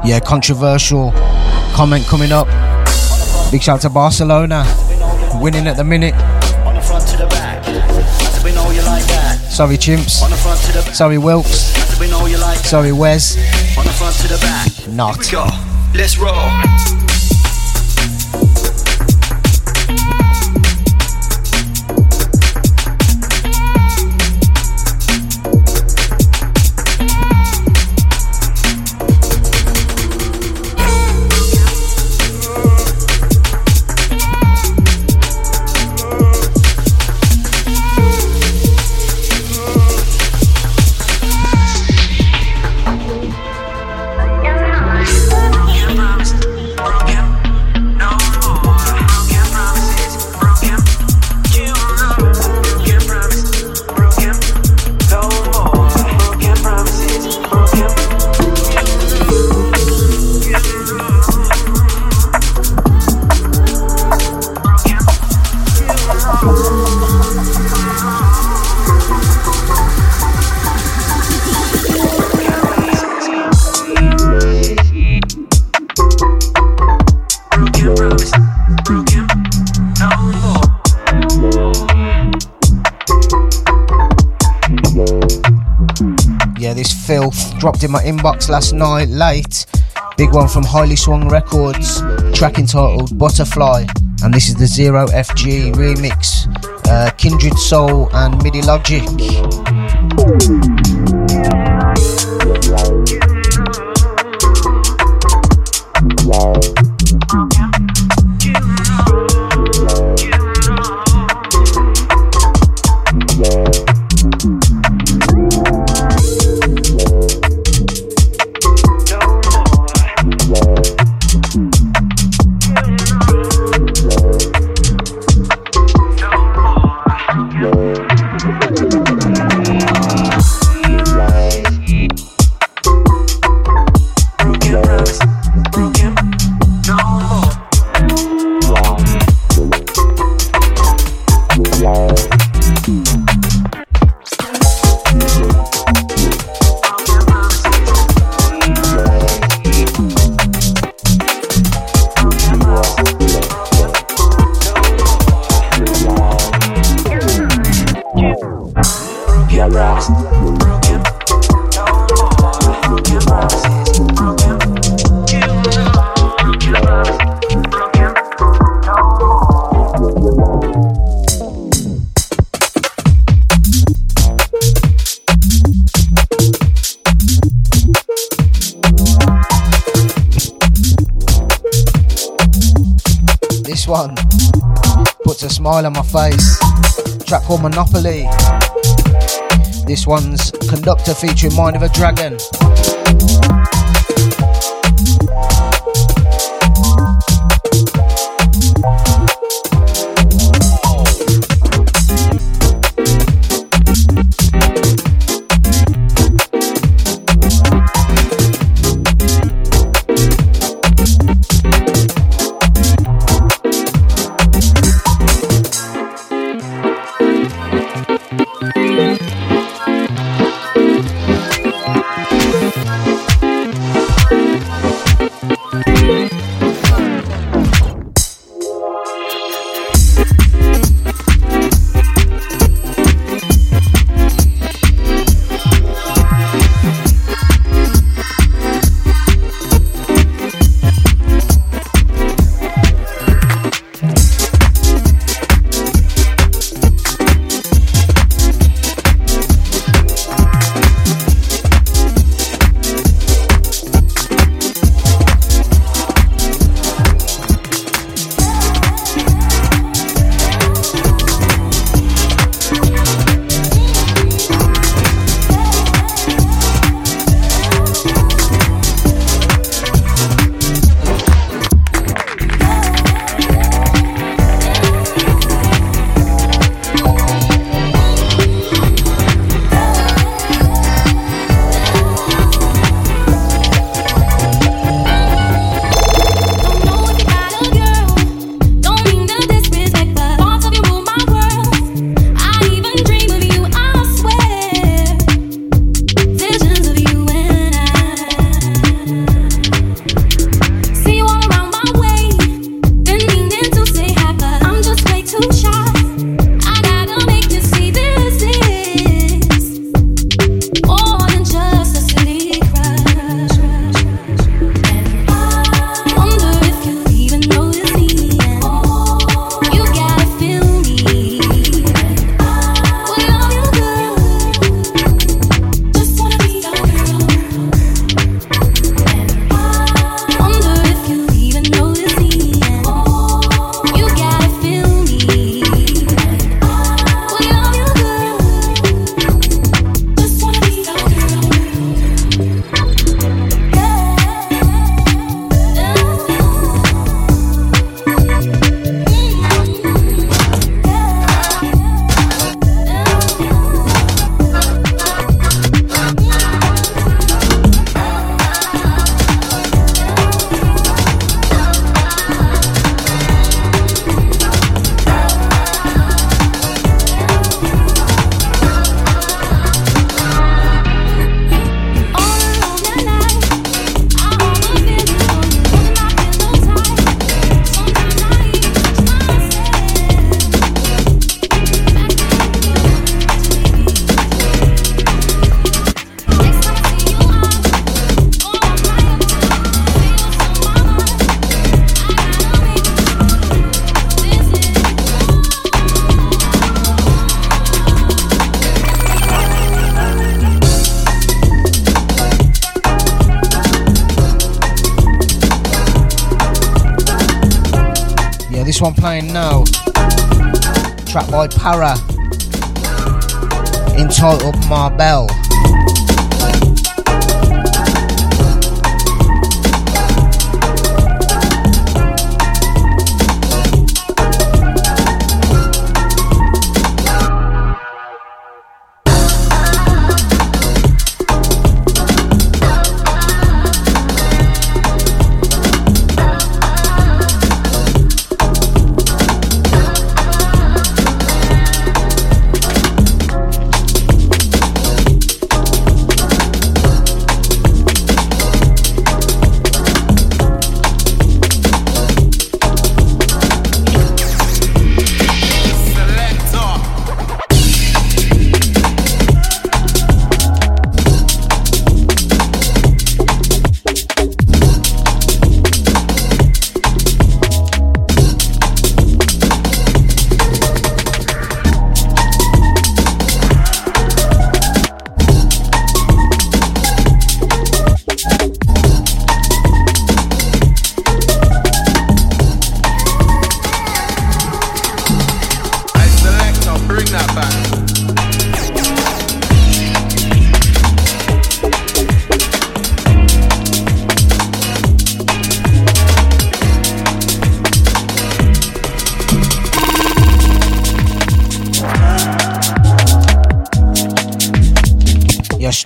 Yeah, 0.07 0.21
controversial 0.21 1.11
comment 1.75 2.05
coming 2.05 2.31
up. 2.31 2.47
Big 3.51 3.61
shout 3.61 3.81
to 3.81 3.89
Barcelona. 3.89 4.63
Winning 5.41 5.67
at 5.67 5.75
the 5.75 5.83
minute. 5.83 6.13
On 6.65 6.73
the 6.73 6.79
front 6.79 7.05
to 7.09 7.17
the 7.17 7.27
back. 7.27 7.67
We 8.41 8.53
know 8.53 8.71
you 8.71 8.83
like 8.83 9.03
that. 9.07 9.37
Sorry, 9.49 9.75
chimps. 9.75 10.23
On 10.23 10.29
the 10.29 10.37
front 10.37 10.61
to 10.61 10.71
the 10.71 10.81
back. 10.81 10.95
Sorry, 10.95 11.17
Wilkes. 11.17 11.99
We 11.99 12.09
know 12.09 12.25
you 12.25 12.37
like 12.37 12.57
that. 12.57 12.65
Sorry, 12.65 12.93
Wes. 12.93 13.35
On 13.77 13.83
the 13.83 13.91
front 13.91 14.15
to 14.21 14.29
the 14.29 14.37
back. 14.37 14.87
Not. 14.87 15.25
Here 15.25 15.43
we 15.43 15.49
go. 15.49 15.57
Let's 15.93 16.17
roll. 16.17 17.06
Dropped 87.57 87.83
in 87.83 87.91
my 87.91 88.01
inbox 88.03 88.49
last 88.49 88.73
night 88.73 89.09
late. 89.09 89.65
Big 90.17 90.33
one 90.33 90.47
from 90.47 90.63
Highly 90.63 90.95
Swung 90.95 91.27
Records, 91.29 92.01
track 92.33 92.57
entitled 92.57 93.17
Butterfly. 93.17 93.85
And 94.23 94.33
this 94.33 94.49
is 94.49 94.55
the 94.55 94.65
Zero 94.65 95.07
FG 95.07 95.73
remix. 95.73 96.47
Uh, 96.87 97.11
Kindred 97.17 97.57
Soul 97.57 98.09
and 98.13 98.41
MIDI 98.41 98.61
Logic. 98.61 99.03
Called 187.47 187.61
Monopoly. 187.61 188.27
This 189.85 190.05
one's 190.05 190.51
Conductor 190.51 191.13
featuring 191.13 191.55
Mind 191.55 191.77
of 191.77 191.81
a 191.81 191.87
Dragon. 191.87 192.37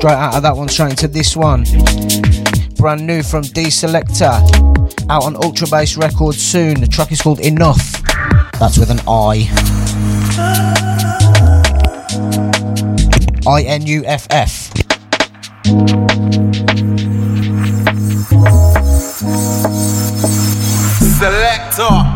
Straight 0.02 0.14
out 0.14 0.34
of 0.34 0.41
that 0.41 0.57
one, 0.57 0.68
straight 0.68 0.90
into 0.90 1.07
this 1.07 1.38
one. 1.38 1.64
Brand 2.78 3.06
new 3.06 3.22
from 3.22 3.44
D 3.44 3.69
Selector. 3.69 4.32
Out 5.11 5.26
on 5.26 5.36
Ultra 5.36 5.68
Bass 5.68 5.95
Records 5.95 6.41
soon. 6.41 6.82
The 6.82 6.88
track 6.88 7.11
is 7.11 7.22
called 7.22 7.40
Enough. 7.40 8.02
That's 8.60 8.80
with 8.80 8.90
an 8.90 8.99
I. 9.07 9.48
I 13.45 13.61
N 13.61 13.86
U 13.86 14.03
F 14.07 14.26
F. 14.32 14.72
Selector. 21.19 22.10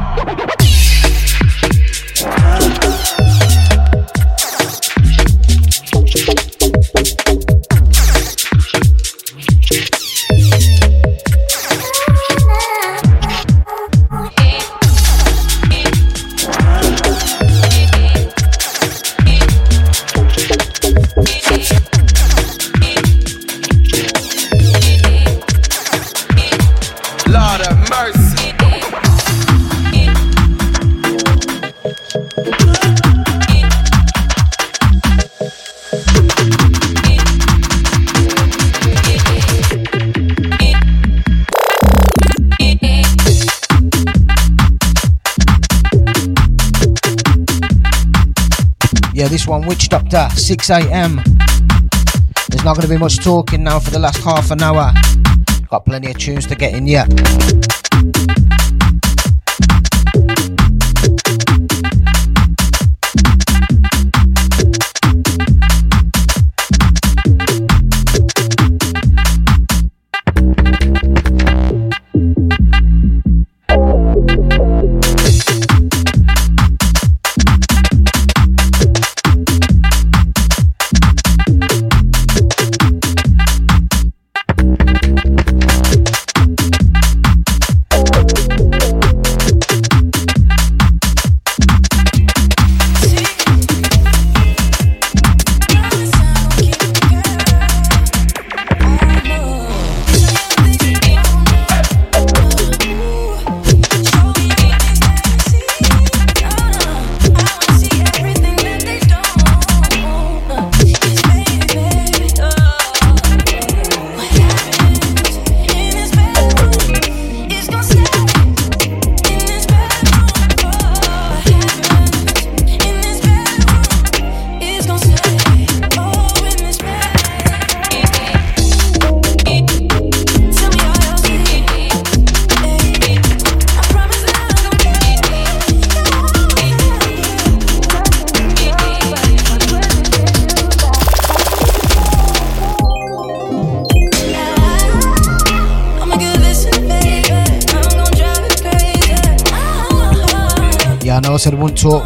6 50.45 50.69
a.m. 50.69 51.15
There's 52.49 52.63
not 52.63 52.75
going 52.75 52.83
to 52.83 52.87
be 52.87 52.99
much 52.99 53.17
talking 53.17 53.63
now 53.63 53.79
for 53.79 53.89
the 53.89 53.97
last 53.97 54.23
half 54.23 54.51
an 54.51 54.61
hour. 54.61 54.91
Got 55.71 55.85
plenty 55.85 56.11
of 56.11 56.19
tunes 56.19 56.45
to 56.45 56.53
get 56.53 56.75
in 56.75 56.85
yet. 56.85 57.09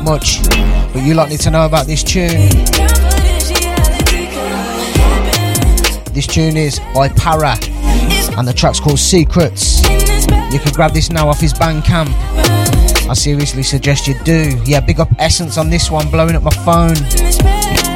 Much, 0.10 0.42
but 0.92 1.04
you 1.04 1.14
lot 1.14 1.30
need 1.30 1.40
to 1.40 1.52
know 1.52 1.68
about 1.68 1.86
this 1.86 2.04
tune. 2.04 2.50
This 6.12 6.26
tune 6.26 6.58
is 6.58 6.80
by 6.96 7.10
Para, 7.10 7.56
and 8.36 8.48
the 8.48 8.54
track's 8.56 8.80
called 8.80 8.98
Secrets. 8.98 9.84
You 10.52 10.58
can 10.58 10.74
grab 10.74 10.94
this 10.94 11.12
now 11.12 11.30
off 11.30 11.40
his 11.40 11.54
Bandcamp. 11.54 12.10
I 13.08 13.14
seriously 13.14 13.62
suggest 13.62 14.08
you 14.08 14.16
do. 14.24 14.60
Yeah, 14.66 14.80
big 14.80 15.00
up 15.00 15.10
Essence 15.20 15.60
on 15.60 15.70
this 15.70 15.92
one, 15.92 16.10
blowing 16.10 16.36
up 16.36 16.42
my 16.42 16.56
phone. 16.66 17.89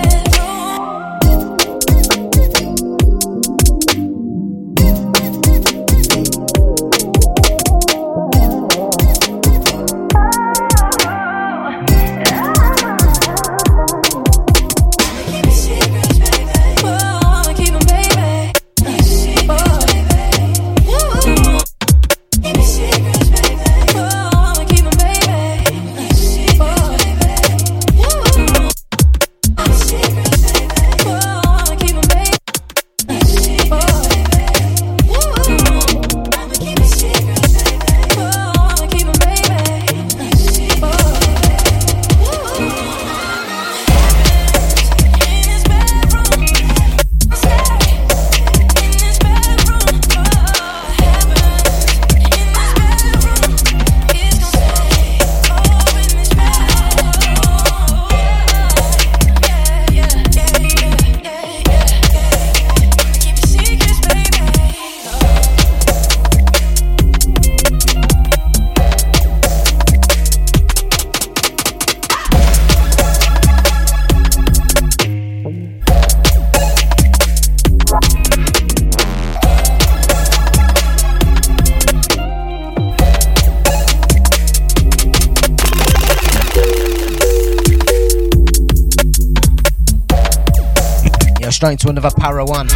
Straight 91.63 91.81
into 91.81 91.87
another 91.87 92.11
para 92.17 92.43
one. 92.43 92.67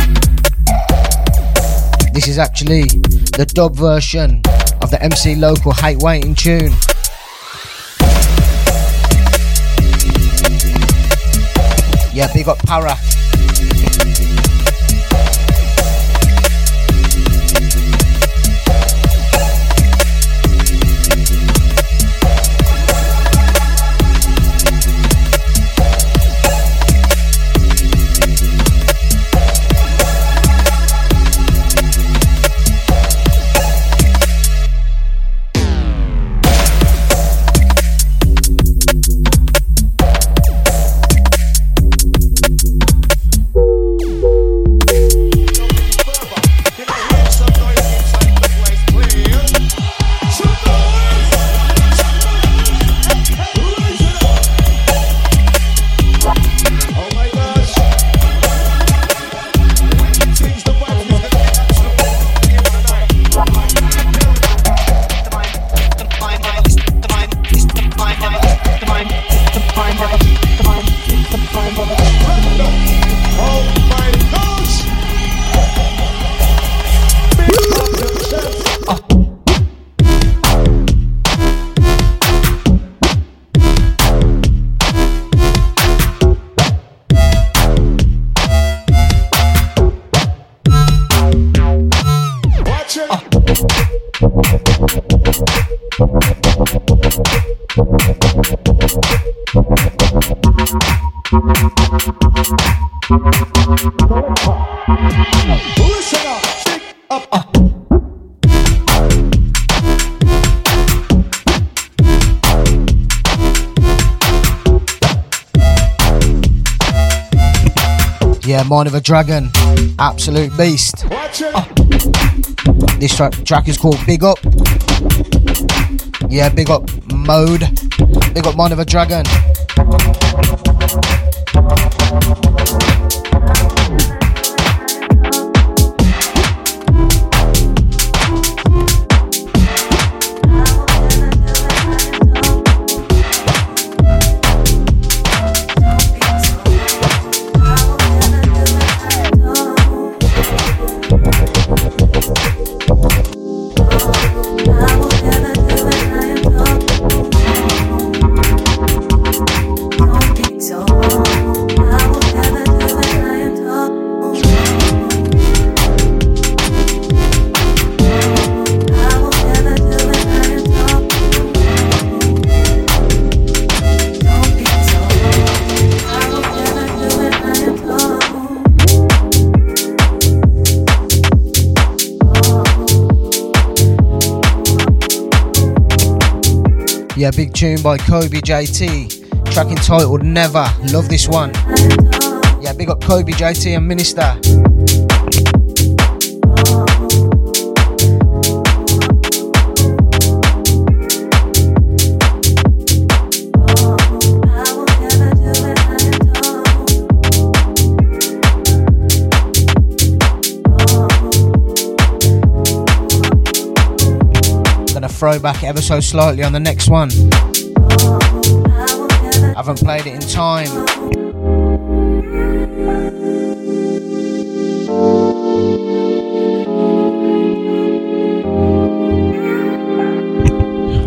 This 2.14 2.30
is 2.30 2.40
actually 2.40 2.84
the 3.36 3.46
dub 3.54 3.76
version 3.76 4.42
of 4.82 4.92
the 4.92 4.98
MC 5.04 5.36
Local 5.36 5.74
Hate 5.74 5.98
Waiting 5.98 6.34
tune. 6.34 6.72
Yeah, 12.14 12.32
big 12.34 12.48
up 12.48 12.60
Para. 12.60 13.17
Mind 118.68 118.88
of 118.88 118.96
a 118.96 119.02
Dragon, 119.02 119.50
absolute 119.98 120.56
beast. 120.58 121.06
Oh. 121.06 121.68
This 123.00 123.16
track, 123.16 123.32
track 123.46 123.68
is 123.70 123.78
called 123.78 123.98
Big 124.06 124.24
Up. 124.24 124.38
Yeah, 126.30 126.50
Big 126.50 126.70
Up 126.70 126.90
Mode. 127.14 127.62
Big 128.34 128.46
Up 128.46 128.56
Mind 128.58 128.74
of 128.74 128.80
a 128.80 128.86
Dragon. 128.86 129.24
Yeah, 187.18 187.32
big 187.32 187.52
tune 187.52 187.82
by 187.82 187.98
Kobe 187.98 188.42
JT. 188.42 189.52
Track 189.52 189.68
entitled 189.70 190.22
Never. 190.22 190.68
Love 190.94 191.10
this 191.10 191.28
one. 191.28 191.52
Yeah, 192.62 192.74
big 192.78 192.92
up 192.92 193.02
Kobe 193.02 193.32
JT 193.32 193.76
and 193.76 193.88
Minister. 193.88 195.07
Gonna 215.20 215.34
throw 215.34 215.40
back 215.40 215.64
ever 215.64 215.82
so 215.82 216.00
slightly 216.00 216.44
on 216.44 216.52
the 216.54 216.60
next 216.60 216.90
one. 216.90 217.10
Haven't 219.56 219.80
played 219.80 220.06
it 220.06 220.14
in 220.14 220.20
time. 220.20 220.68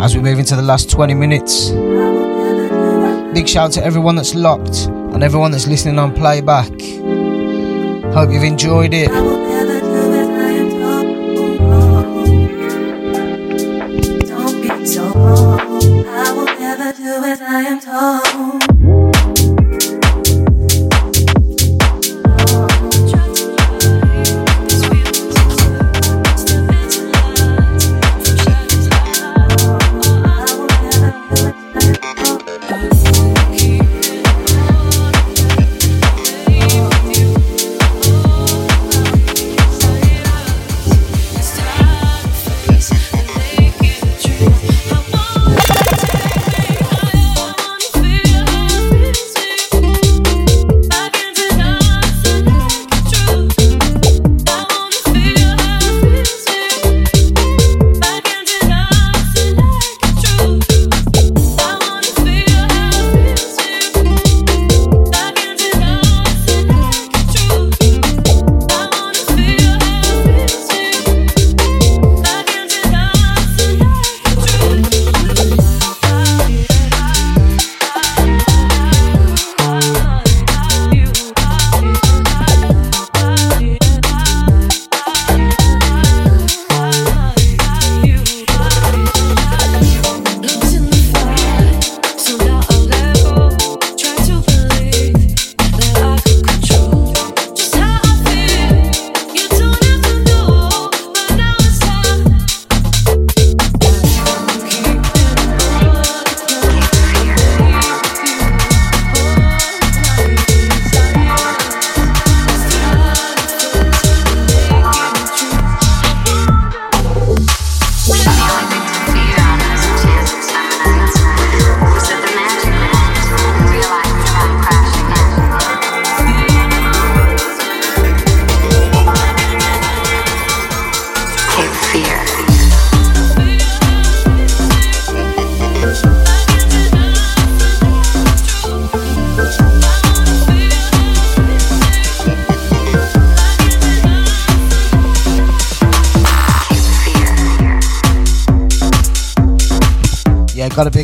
As 0.01 0.17
we 0.17 0.23
move 0.23 0.41
into 0.41 0.57
the 0.57 0.63
last 0.63 0.91
20 0.91 1.15
minutes, 1.15 1.71
big 3.33 3.47
shout 3.49 3.71
to 3.73 3.85
everyone 3.85 4.17
that's 4.17 4.35
locked 4.35 4.87
and 4.87 5.23
everyone 5.23 5.53
that's 5.53 5.69
listening 5.69 6.01
on 6.01 6.13
playback. 6.15 6.71
Hope 8.13 8.31
you've 8.33 8.43
enjoyed 8.43 8.93
it. 8.93 9.50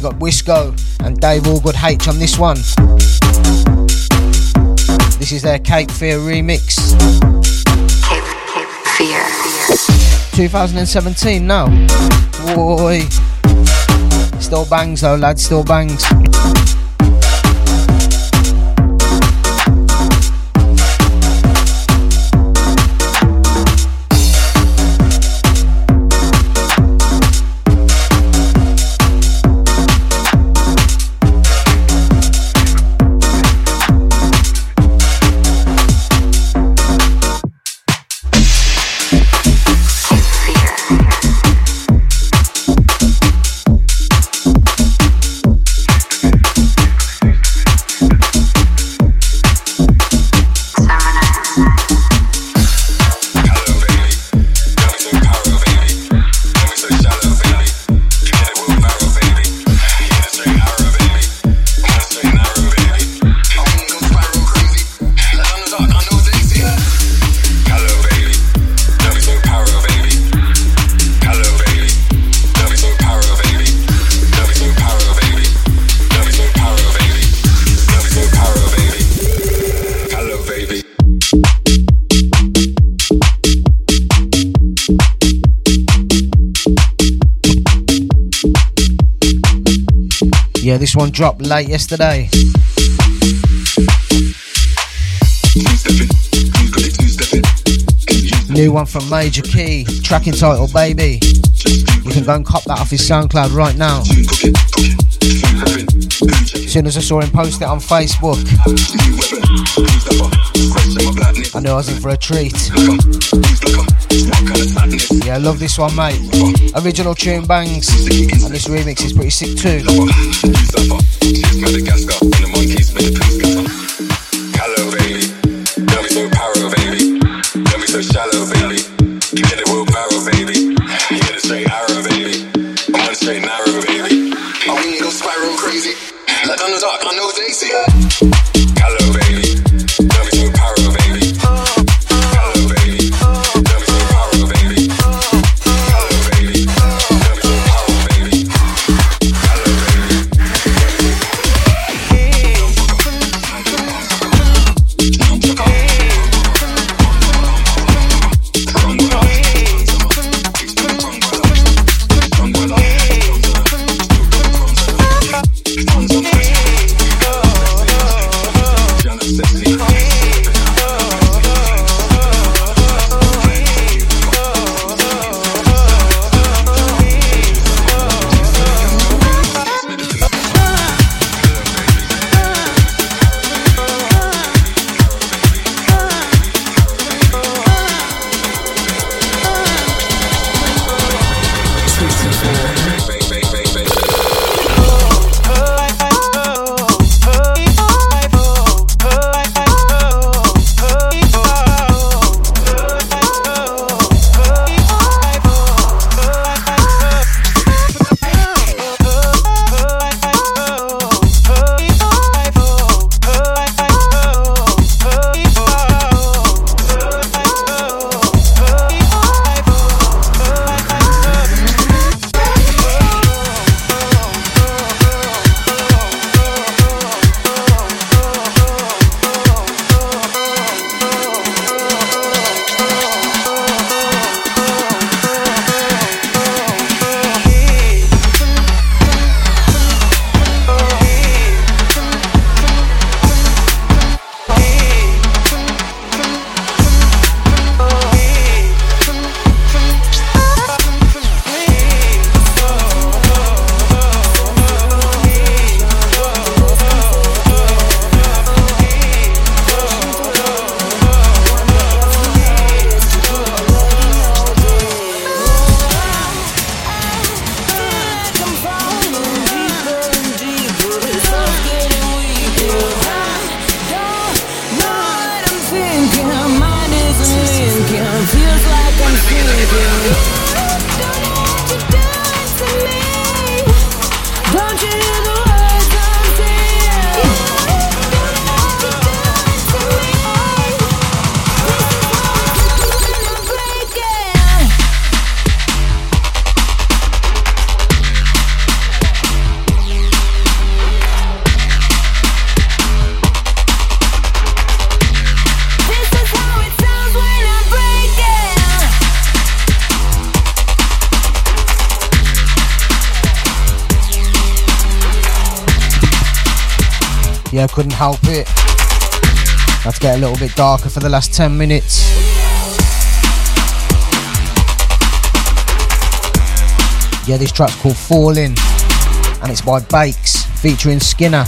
Up 0.07 0.15
Wisco 0.21 0.71
and 1.05 1.21
Dave 1.21 1.43
Allgood 1.43 1.83
H 1.83 2.07
on 2.07 2.19
this 2.21 2.39
one. 2.39 2.57
This 5.19 5.33
is 5.33 5.43
their 5.43 5.59
Cape 5.59 5.91
Fear 5.91 6.19
remix. 6.19 6.93
Cape 8.05 8.23
Fear. 8.97 9.27
2017 10.37 11.45
now. 11.45 11.67
Boy. 12.55 13.01
Still 14.39 14.65
bangs 14.67 15.01
though, 15.01 15.17
lads, 15.17 15.45
still 15.45 15.65
bangs. 15.65 16.05
One 91.07 91.13
dropped 91.13 91.41
late 91.41 91.69
yesterday. 91.69 92.29
New 98.51 98.73
one 98.73 98.87
from 98.87 99.09
Major 99.09 99.43
Key, 99.43 99.85
track 100.03 100.27
entitled 100.27 100.73
Baby. 100.73 101.21
You 102.03 102.11
can 102.11 102.25
go 102.25 102.35
and 102.35 102.45
cop 102.45 102.65
that 102.65 102.81
off 102.81 102.91
his 102.91 103.03
SoundCloud 103.03 103.55
right 103.55 103.77
now. 103.77 104.01
As 106.57 106.73
soon 106.73 106.87
as 106.89 106.97
I 106.97 107.01
saw 107.01 107.21
him 107.21 107.31
post 107.31 107.63
it 107.63 107.69
on 107.69 107.79
Facebook, 107.79 108.45
I 111.55 111.61
knew 111.61 111.71
I 111.71 111.75
was 111.75 111.89
in 111.89 112.01
for 112.01 112.09
a 112.09 112.17
treat. 112.17 113.96
Yeah, 115.27 115.35
I 115.35 115.39
love 115.39 115.59
this 115.59 115.79
one, 115.79 115.95
mate. 115.95 116.21
Original 116.75 117.15
tune 117.15 117.45
bangs, 117.47 117.89
and 118.09 118.53
this 118.53 118.67
remix 118.69 119.05
is 119.05 119.13
pretty 119.13 119.31
sick 119.31 119.57
too. 119.57 119.85
Couldn't 317.77 317.93
help 317.93 318.19
it. 318.23 318.49
Let's 319.85 319.99
get 319.99 320.17
a 320.17 320.19
little 320.19 320.39
bit 320.39 320.57
darker 320.57 320.89
for 320.89 321.01
the 321.01 321.11
last 321.11 321.35
10 321.35 321.59
minutes. 321.59 322.09
Yeah, 327.29 327.37
this 327.37 327.53
track's 327.53 327.77
called 327.83 327.99
Falling 327.99 328.57
and 329.43 329.53
it's 329.53 329.61
by 329.61 329.81
Bakes 329.81 330.47
featuring 330.63 331.01
Skinner. 331.01 331.45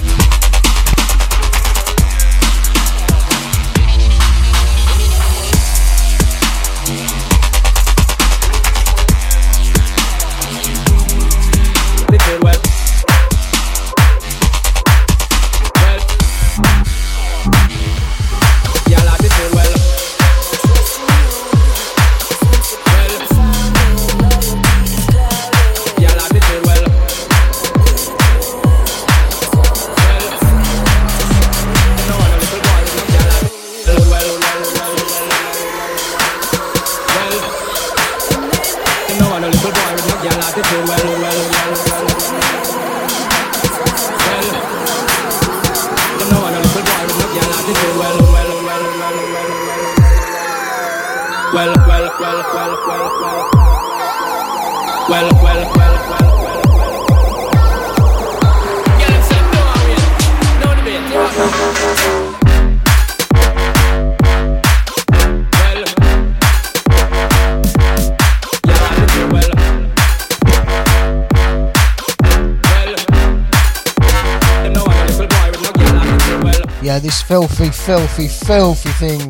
Filthy, 77.47 77.71
filthy, 77.71 78.27
filthy 78.27 78.89
thing 78.91 79.21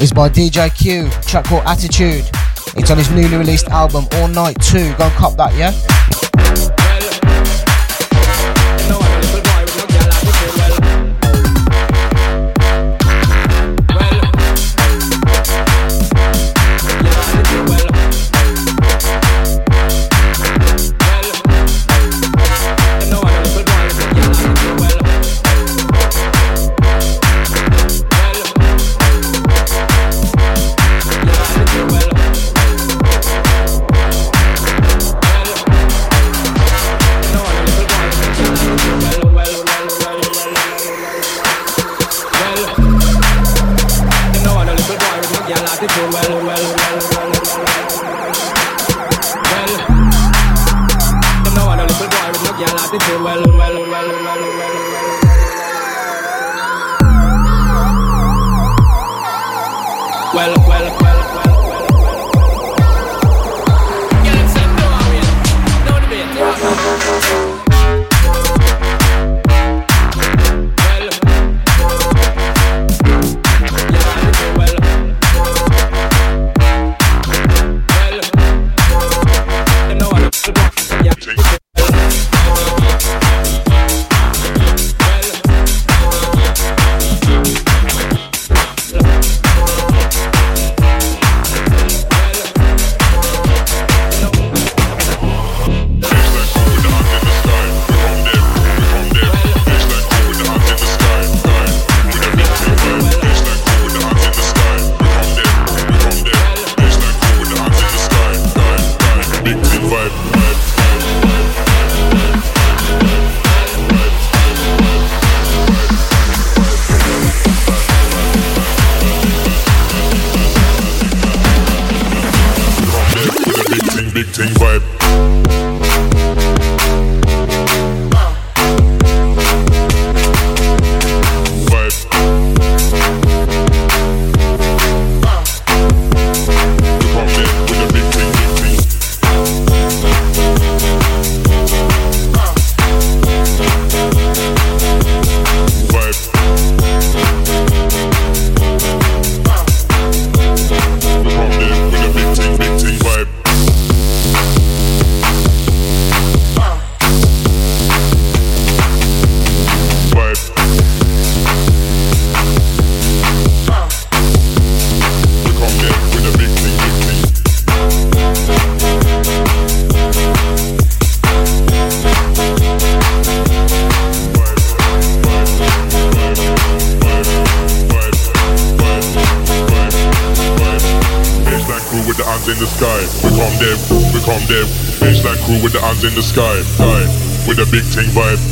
is 0.00 0.12
by 0.12 0.28
DJ 0.28 0.74
Q, 0.76 1.08
track 1.28 1.44
called 1.44 1.62
Attitude. 1.64 2.28
It's 2.76 2.90
on 2.90 2.98
his 2.98 3.08
newly 3.12 3.36
released 3.36 3.68
album 3.68 4.06
All 4.14 4.26
Night 4.26 4.60
2. 4.60 4.94
Go 4.96 5.04
and 5.04 5.14
cop 5.14 5.36
that, 5.36 5.54
yeah? 5.56 5.70
cuelo, 60.40 60.62
cuelo, 60.64 60.94
cuelo. 60.94 61.09
King 187.90 188.06
Vibe. 188.14 188.49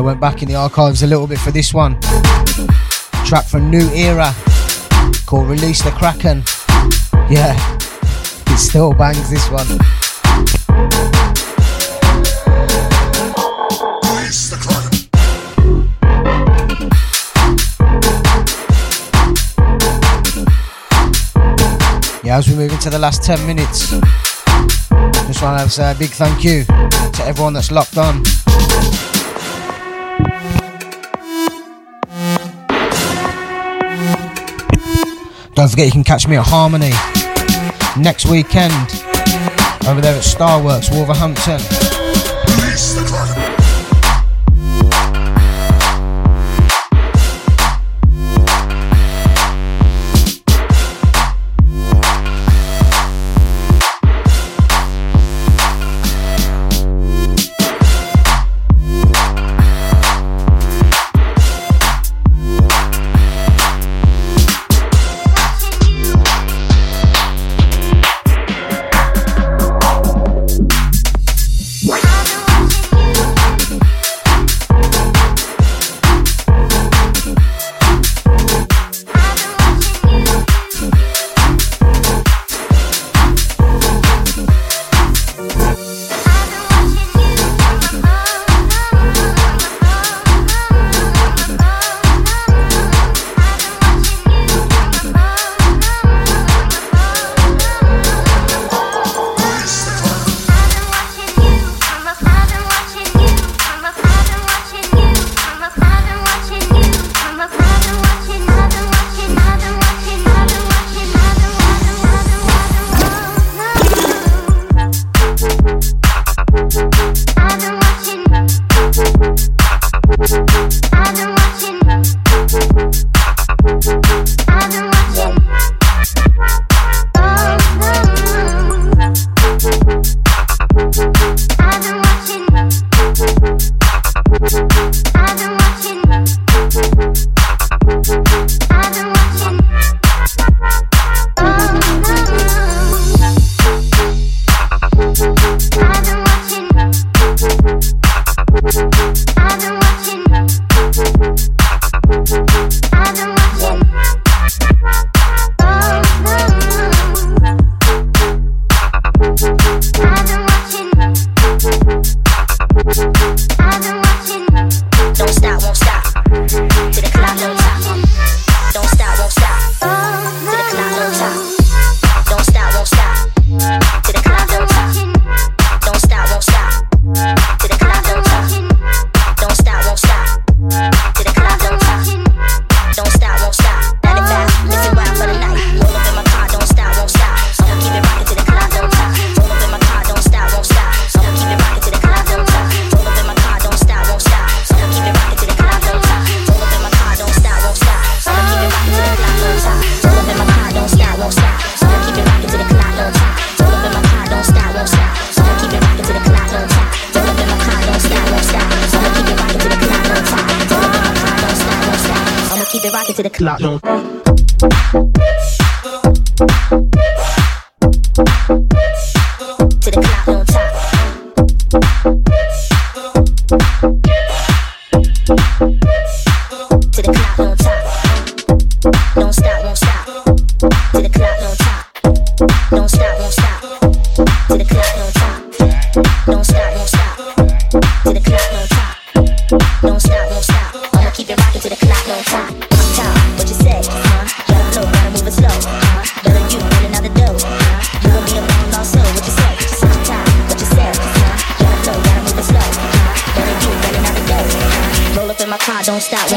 I 0.00 0.02
went 0.02 0.18
back 0.18 0.40
in 0.42 0.48
the 0.48 0.54
archives 0.54 1.02
a 1.02 1.06
little 1.06 1.26
bit 1.26 1.38
for 1.38 1.50
this 1.50 1.74
one. 1.74 2.00
Track 3.26 3.44
from 3.44 3.70
New 3.70 3.86
Era 3.90 4.34
called 5.26 5.46
Release 5.46 5.82
the 5.82 5.90
Kraken. 5.90 6.42
Yeah, 7.28 7.54
it 8.46 8.56
still 8.56 8.94
bangs 8.94 9.28
this 9.28 9.46
one. 9.50 9.66
Yeah, 22.24 22.38
as 22.38 22.48
we 22.48 22.54
move 22.54 22.72
into 22.72 22.88
the 22.88 22.98
last 22.98 23.22
10 23.22 23.46
minutes, 23.46 23.90
just 25.26 25.42
want 25.42 25.60
to 25.60 25.68
say 25.68 25.90
a 25.90 25.94
big 25.94 26.08
thank 26.08 26.42
you 26.42 26.64
to 26.64 27.22
everyone 27.26 27.52
that's 27.52 27.70
locked 27.70 27.98
on. 27.98 28.22
Don't 35.60 35.68
forget 35.68 35.84
you 35.84 35.92
can 35.92 36.04
catch 36.04 36.26
me 36.26 36.36
at 36.36 36.46
Harmony 36.46 36.88
next 38.02 38.24
weekend 38.24 38.72
over 39.86 40.00
there 40.00 40.16
at 40.16 40.24
Starworks, 40.24 40.90
Wolverhampton. 40.90 41.99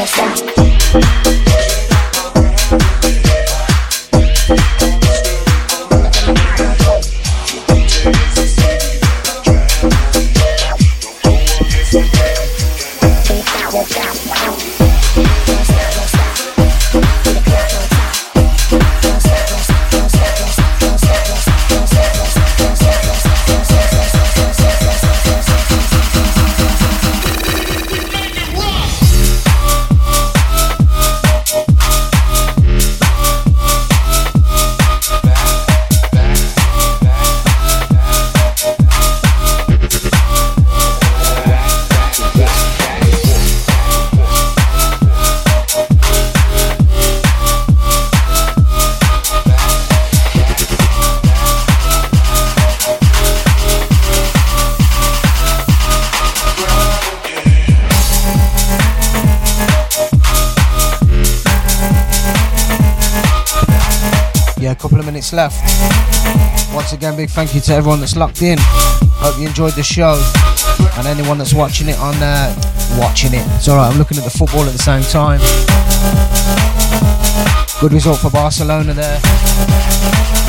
Don't 0.06 0.43
minutes 65.32 65.54
left. 65.54 66.74
Once 66.74 66.92
again, 66.92 67.16
big 67.16 67.30
thank 67.30 67.54
you 67.54 67.60
to 67.60 67.72
everyone 67.72 68.00
that's 68.00 68.16
locked 68.16 68.42
in. 68.42 68.58
Hope 68.60 69.40
you 69.40 69.46
enjoyed 69.46 69.74
the 69.74 69.82
show. 69.82 70.20
And 70.98 71.06
anyone 71.06 71.38
that's 71.38 71.54
watching 71.54 71.88
it 71.88 71.98
on 71.98 72.14
uh, 72.16 72.54
watching 72.98 73.32
it. 73.32 73.44
It's 73.56 73.68
alright, 73.68 73.90
I'm 73.90 73.98
looking 73.98 74.18
at 74.18 74.24
the 74.24 74.30
football 74.30 74.64
at 74.64 74.72
the 74.72 74.78
same 74.78 75.02
time. 75.02 75.40
Good 77.80 77.92
result 77.92 78.18
for 78.18 78.30
Barcelona 78.30 78.92
there. 78.92 79.20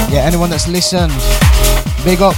Yeah, 0.09 0.25
anyone 0.25 0.49
that's 0.49 0.67
listened, 0.67 1.13
big 2.03 2.21
up. 2.21 2.35